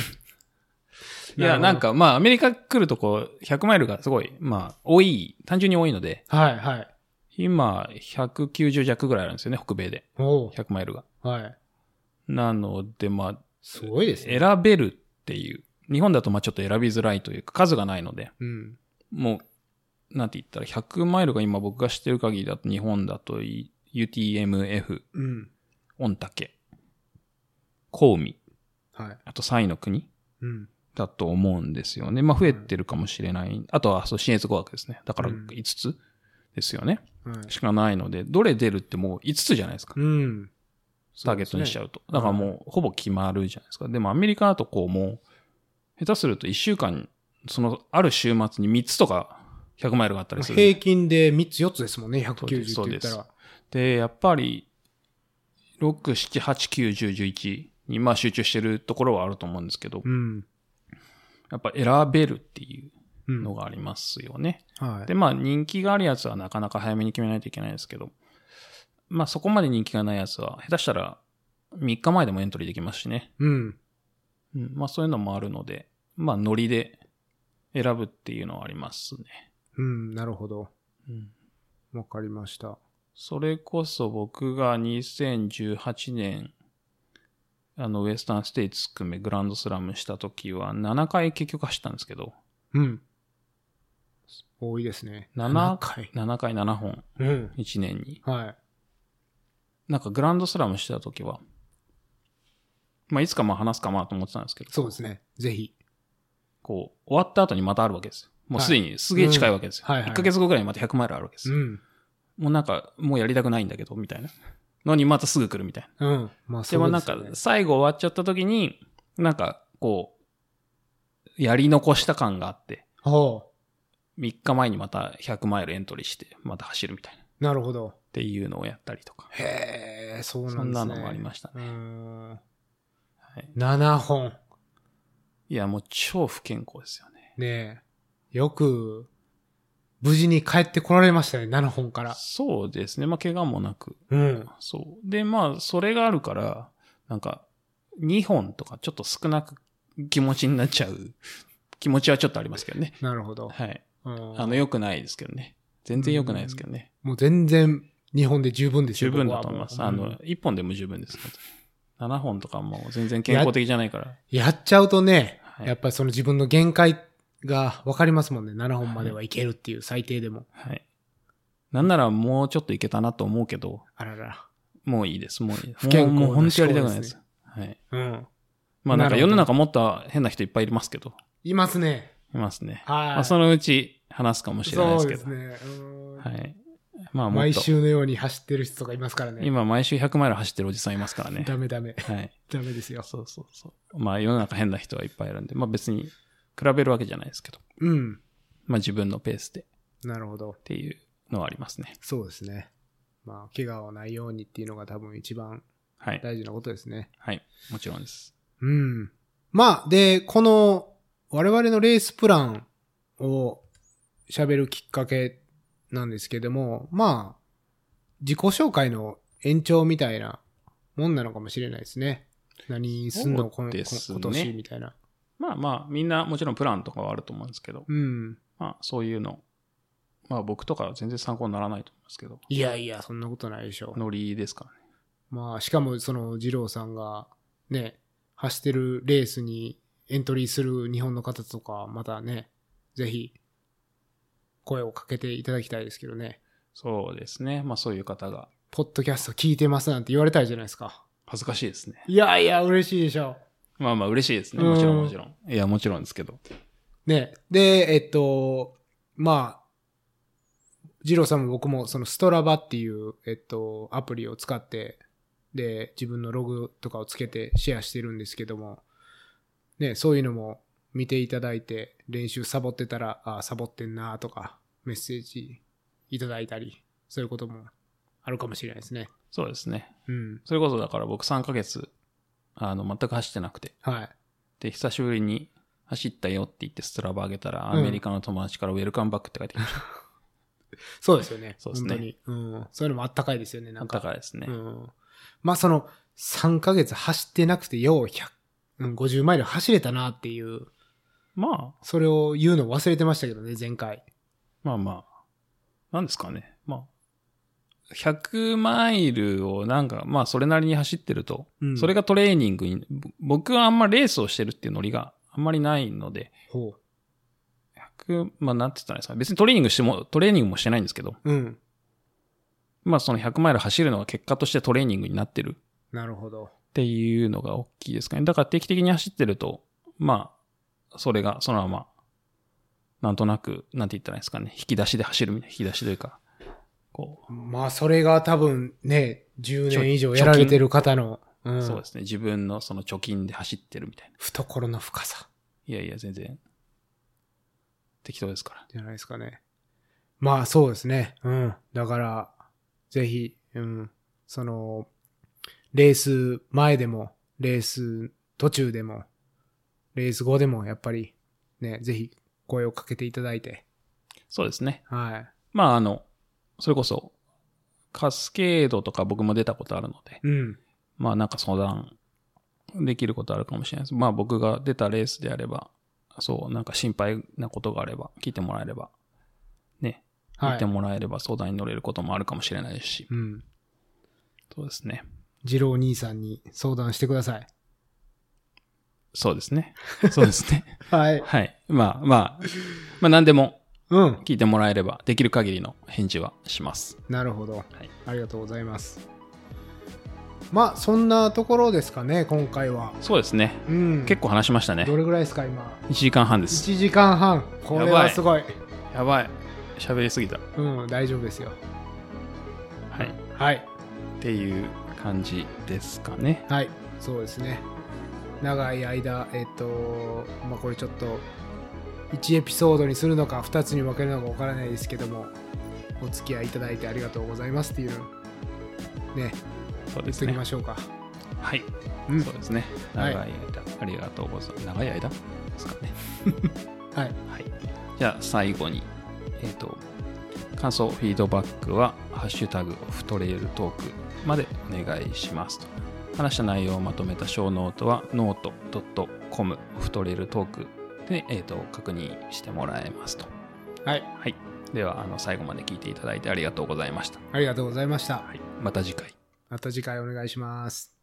[1.39, 6.89] や、なんか、まあ、アメリカ来るとこう、100マイルがすごい、まあ、多い、単純に多いので、はい、はい。
[7.37, 10.05] 今、190弱ぐらいあるんですよね、北米で。
[10.19, 11.03] おう100マイルが。
[11.21, 11.59] はい。
[12.29, 14.39] なので、まあ、すごいですね。
[14.39, 15.65] 選べるっていう。
[15.93, 18.79] 日本だとまあちょっと選びづらいというか、数がないので、うん。
[19.11, 19.41] も
[20.13, 25.51] う、なんて言ったら、100マイルが今僕が知ってる限りだと日本だとい UTMF、うん。
[25.99, 26.51] 御嶽、
[27.91, 28.39] コウミ、
[28.93, 29.19] はい。
[29.25, 30.09] あと3位の国
[30.43, 30.69] うん。
[30.95, 32.23] だと思うんですよね。
[32.23, 33.65] まあ増えてるかもしれない。
[33.71, 35.01] あとは、そう、新越語学ですね。
[35.05, 35.99] だからうん5つ
[36.55, 37.01] ですよね。
[37.25, 37.51] はい。
[37.51, 39.95] しかないので、どれ出るってもう5つじゃないですか。
[39.97, 40.51] うん。
[41.25, 42.03] ターゲットにしちゃうと。
[42.13, 43.89] だからもう、ほぼ決まるじゃないですか。
[43.89, 45.21] でもアメリカだとこう、もう、
[45.99, 47.09] 下手すると1週間、
[47.49, 49.41] その、ある週末に3つとか
[49.79, 50.59] 100マイルがあったりする。
[50.59, 53.36] 平均で3つ4つですもんね、190ってそうです言ったら。
[53.71, 54.69] で、やっぱり、
[55.81, 60.45] 6、7、8、9、10、11にまあ集中してるところはあると思うんですけど、うん。
[61.51, 62.91] やっぱ選べるっていう
[63.29, 63.43] うん。
[63.43, 64.65] のがありますよね。
[64.79, 65.07] はい。
[65.07, 68.11] で、まあ人気があるやつはなかなか早めに決めないといけないですけど、
[69.09, 71.19] まあそこまで人気がないやつは、下手したら
[71.77, 73.33] 3日前でもエントリーできますしね。
[73.39, 73.77] うん。
[74.55, 76.99] うん、まあそういうのもあるので、まあノリで
[77.73, 79.25] 選ぶっていうのはありますね。
[79.77, 80.69] うん、なるほど。
[81.09, 81.31] うん、
[81.93, 82.79] わかりました。
[83.19, 86.53] それこそ僕が2018年、
[87.79, 92.35] あのウエスタンステイツ含めグランドスラムした時は7回結局走ったんですけど、
[92.75, 93.01] うん。
[94.61, 95.31] 多いですね。
[95.35, 96.11] 7回。
[96.15, 97.51] 7回7本、うん。
[97.57, 98.21] 1年に。
[98.23, 98.57] はい。
[99.89, 101.41] なんかグランドスラムしてた時は、
[103.09, 105.23] まあいつかまあ話すかなと思ってたんですけど、そうですね。
[105.39, 105.75] ぜひ。
[106.61, 108.31] こう、終わった後にまたあるわけですよ。
[108.49, 109.87] もうすでにすげえ近いわけですよ。
[109.89, 111.57] うんはいはい1ヶ月後ぐらいにまた100マイルあるわけですよ。
[111.57, 111.81] うん。
[112.37, 114.29] もうなんか、もうやりたくないんだけど、みたいな。
[114.85, 116.07] のにまたすぐ来るみたいな。
[116.07, 116.31] うん。
[116.47, 118.81] まあ、でもなんか、最後終わっちゃった時に、
[119.17, 123.43] なんか、こう、やり残した感があって、ほ
[124.19, 127.23] 3日前にまた100マイルエントリーして、また走るみたいな。
[127.23, 127.45] っう。
[127.45, 127.95] なるほど。
[128.13, 129.29] ていうのをやったりとか。
[129.33, 130.63] へえ、そうなんですね。
[130.63, 131.67] そんなのもありましたうね。
[131.67, 132.31] ん。
[132.31, 132.39] は
[133.37, 134.33] い、7本。
[135.49, 137.35] いや、もう超不健康ですよね。
[137.37, 137.83] ね
[138.33, 138.39] え。
[138.39, 139.09] よく、
[140.03, 142.15] 無事に帰ってこられましたね、7本から。
[142.15, 143.07] そうですね。
[143.07, 143.97] まあ、怪我もなく。
[144.11, 144.49] うん。
[144.61, 145.11] そう。
[145.11, 146.69] で、まあ、それがあるから、
[147.09, 147.43] なんか、
[148.03, 149.55] 2本とかちょっと少なく
[150.11, 151.15] 気持ちになっちゃう
[151.81, 152.93] 気持ちはちょっとありますけどね。
[153.01, 153.49] なるほど。
[153.49, 153.83] はい。
[154.05, 155.57] うんあの、良くないですけどね。
[155.85, 156.93] 全然良くないですけどね。
[157.03, 157.83] もう全然、
[158.15, 159.83] 日本で十分ですよ十分だと思います。
[159.83, 161.19] あの、僕はもううん1本でも十分です。
[161.19, 161.31] 本
[161.99, 164.15] 当に7本とかもう全然健康的じゃないから。
[164.31, 166.99] やっちゃうとね、はいやっぱりその自分の限界
[167.45, 168.53] が分かりますもんね。
[168.53, 170.47] 7本まではいけるっていう、最低でも。
[170.53, 170.87] はい。
[171.73, 174.47] なんならもうちょっといけたなと思うけど、あらら。
[174.85, 175.43] もういいです。
[175.43, 175.75] もういい。
[175.77, 177.03] 不健康なもうもう本当やりたくないで。
[177.05, 177.81] すはい。
[177.93, 178.27] うん。
[178.85, 181.13] まあなんか世の中もっと変な人いっぱいいますけど、
[181.45, 182.13] いますね。
[182.35, 182.85] いますね。
[182.87, 183.07] はい。
[183.09, 185.21] まあそのうち話すかもしれないですけど。
[185.25, 185.79] そうですね。
[185.79, 186.57] うんはい。
[187.13, 189.43] まあもっと、毎週のように走ってる人とかいますからね。
[189.45, 191.45] 今毎週100マイル走ってるおじさんいますからね。
[191.47, 191.95] ダメダメ。
[191.99, 192.31] はい。
[192.51, 193.03] ダメですよ。
[193.03, 193.99] そうそうそう。
[193.99, 196.09] まあ世の中変な人はいっぱいいるんで、まあ別に
[196.59, 198.21] 比べるわけじゃないですけど、うん。
[198.67, 199.65] まあ自分のペースでっ
[200.05, 200.57] なるほど。
[200.65, 200.97] ていう
[201.31, 201.95] のはありますね。
[202.01, 202.71] そうですね。
[203.25, 205.63] まあ、怪我をないようにっていうのが多分一番
[205.99, 206.21] はい。
[206.23, 207.11] 大事なことですね。
[207.19, 207.43] はい。
[207.71, 208.35] もちろんです。
[208.61, 209.11] うん。
[209.51, 210.93] まあ、で、この
[211.31, 212.67] 我々のレースプラン
[213.19, 213.61] を
[214.31, 215.41] 喋るきっかけ
[215.91, 217.41] なんですけども、まあ、
[218.21, 220.39] 自己紹介の延長みたいな
[220.95, 222.27] もんなのかもしれないですね。
[222.69, 223.71] 何すんの、ね今
[224.21, 224.95] 年みたいな。
[225.39, 228.39] まあまあ、みんなもちろんプランとかはあると思うんですけど、うん。
[228.59, 229.41] まあそういうの、
[230.29, 233.95] まあ僕とかは全然参考にならないと思いますけど、いやいや、そんなことないでしょ。
[233.97, 234.77] ノリですからね。
[235.31, 237.27] まあ、しかもその、二郎さんが
[237.69, 237.99] ね、
[238.37, 239.79] 走ってるレースに
[240.09, 242.51] エントリーする日本の方とか、またね、
[242.95, 243.35] ぜひ、
[244.65, 246.41] 声をかけていただきたいですけどね。
[246.75, 247.63] そうですね。
[247.63, 251.03] まあそういう方がポッドキャスト聞いてますなんて言われたいじゃないですか。
[251.27, 252.03] 恥ずかしいですね。
[252.07, 253.37] いやいや、嬉しいでしょ。
[253.79, 254.63] まあまあ嬉しいですね。
[254.63, 255.35] うんもちろんもちろん。
[255.49, 256.39] いや、もちろんですけど。
[257.07, 257.35] ね。
[257.51, 258.77] で、えっと、
[259.17, 259.67] まあ、
[261.05, 264.99] 二郎さんも僕もそのストラバっていう、えっと、アプリを使って、
[265.55, 268.81] で、自分のログとかをつけてシェアしてるんですけども、
[269.79, 270.61] ね、そういうのも
[270.95, 275.63] 見ていただいて、練習サボってたら、あサボってんなとか、メッセージ
[276.11, 277.65] いただいたり、そういうことも
[278.23, 279.09] あるかもしれないですね。
[279.31, 279.95] そうですね。
[280.09, 280.41] うん。
[280.45, 281.89] それこそだから僕3ヶ月、
[282.57, 283.75] あの、全く走ってなくて。
[283.81, 284.09] はい。
[284.61, 285.51] で、久しぶりに
[285.85, 289.81] 走ったよって言ってストラバ上げたら、うんアメリカの友達からウェルカムバックって書いてきました。
[291.01, 291.57] そうですよね。
[291.59, 292.19] そうですね本当に。
[292.27, 292.67] うん。
[292.73, 294.01] そういうのもあったかいですよね、なんか。
[294.01, 294.47] 高いですね。
[294.49, 294.91] うん。
[295.43, 298.31] まあその、3ヶ月走ってなくて、よう100、
[298.79, 300.67] うん、50マイル走れたなっていう、
[301.35, 304.03] まあ、それを言うの忘れてましたけどね、前回。
[304.63, 305.25] まあまあ、
[305.93, 306.56] なんですかね。
[307.89, 316.75] まあ、100マイルをなんか、まあそれなりに走ってると、うんそれがトレーニングに、ぼ僕はあんまレースをしてるっていうノリがあんまりないので、ほ
[318.07, 319.15] 100、まあなんて言ったらいいですか。
[319.15, 321.33] 別にトレーニングしても、トレーニングもしてないんですけど、う。
[321.33, 321.59] うん。
[322.85, 325.57] まあその100マイル走るのが結果としてトレーニングになってる
[325.93, 326.45] なるほど。
[326.45, 328.25] っていうのが大きいですかね。
[328.25, 329.63] だから定期的に走ってると、
[329.99, 330.31] ま
[330.93, 331.87] あ、それがそのまま、
[333.01, 334.53] なんとなく、なんて言ったらいいですかね。
[334.57, 336.19] 引き出しで走るみたいな、引き出しというか、
[336.97, 342.01] こう、まあそれが多分ね、10年以上やられてる方の、うん、そうですね。
[342.01, 344.17] 自分のその貯金で走ってるみたいな。
[344.19, 345.29] 懐の深さ
[345.67, 346.39] いやいや、全然、
[348.03, 348.67] 適当ですから。
[348.71, 349.43] じゃないですかね。
[350.21, 351.17] まあそうですね。
[351.23, 351.55] うん。
[351.75, 352.31] だから、
[352.89, 353.91] ぜひ、うん。
[354.27, 354.89] その、
[355.75, 359.05] レース前でも、レース途中でも、
[359.95, 361.15] レース後でも、やっぱり、
[361.61, 362.11] ね、ぜひ
[362.47, 363.67] 声をかけていただいて、
[364.31, 364.83] そうですね。
[364.87, 365.27] はい。
[365.53, 366.07] まあ、あの、
[366.59, 367.13] それこそ、
[367.93, 370.59] カスケードとか僕も出たことあるので、うん。
[370.99, 371.97] まあなんか相談
[372.75, 373.95] できることあるかもしれないです。
[373.95, 375.71] まあ僕が出たレースであれば、
[376.19, 378.91] そう、なんか心配なことがあれば、聞いてもらえれば、
[379.81, 380.03] ね、
[380.37, 380.67] はい聞いて。
[380.67, 383.45] もらえれば相談に乗れることもあるかもしれないですし、うん。
[384.55, 385.05] そうですね。
[385.45, 387.47] 二郎兄さんに相談してください。
[389.15, 389.75] そうですね。
[390.11, 390.65] そうですね。
[390.91, 391.21] はい。
[391.21, 391.59] はい。
[391.69, 392.41] まあまあ、
[393.01, 394.15] まあ何でもうん。
[394.25, 396.99] 聞いてもらえれば、できる限りの返事はします。
[397.09, 397.59] なるほど。
[397.59, 397.91] はい。
[398.07, 399.17] ありがとうございます。
[400.53, 402.93] まあ、そんなところですかね、今回は。
[403.01, 403.53] そうですね。
[403.69, 404.05] うん。
[404.07, 404.97] 結構話しましたねど。
[404.97, 406.71] れぐらいですか、今？1時間半です。
[406.71, 407.45] 1時間半。
[407.65, 408.43] これはすごい。
[408.95, 409.31] やばい。
[409.79, 410.39] 喋りすぎた。
[410.57, 411.51] うん、大丈夫ですよ。
[412.91, 413.11] はい。
[413.35, 413.57] はい。
[414.19, 414.65] っていう
[415.03, 416.45] 感じですかね。
[416.49, 416.69] はい。
[417.01, 417.61] そうですね。
[418.43, 421.19] 長い間、えっ、と、まあ、これちょっと、
[422.13, 425.27] 1エピソードにするのか、2つに分けるのか分からないですけども、
[426.03, 427.91] お付き合いいただいてありがとうございますっていう
[429.17, 429.33] ね、
[429.93, 430.45] そうですね言っときま。
[430.45, 430.77] しょうか。
[431.41, 431.63] はい。
[432.09, 432.65] うんそうですね。
[432.95, 434.67] はい長い間、ありがとうございます。
[434.67, 435.15] 長い間で
[435.57, 435.93] すかね。
[436.95, 437.07] はい。
[437.07, 437.45] はい。
[437.99, 438.83] じゃあ最後に、
[439.43, 439.77] えっ、と、
[440.55, 443.85] 感想、フィードバックは、ハッシュタグ、オフトレイルトーク
[444.25, 445.67] までお願いしますと。
[446.17, 448.53] 話した内容をまとめたショーノートは、ノート
[449.31, 450.67] .com、オフトレイルトーク
[451.09, 453.27] で、えっ、と、確認してもらえますと。
[453.85, 454.03] はい。
[454.19, 454.35] はい。
[454.75, 457.21] では、あの、最後まで聞いていただいてありがとうございました。
[457.33, 458.15] ありがとうございました。
[458.19, 458.41] はい。
[458.61, 459.15] また次回。
[459.49, 460.96] また次回お願いします。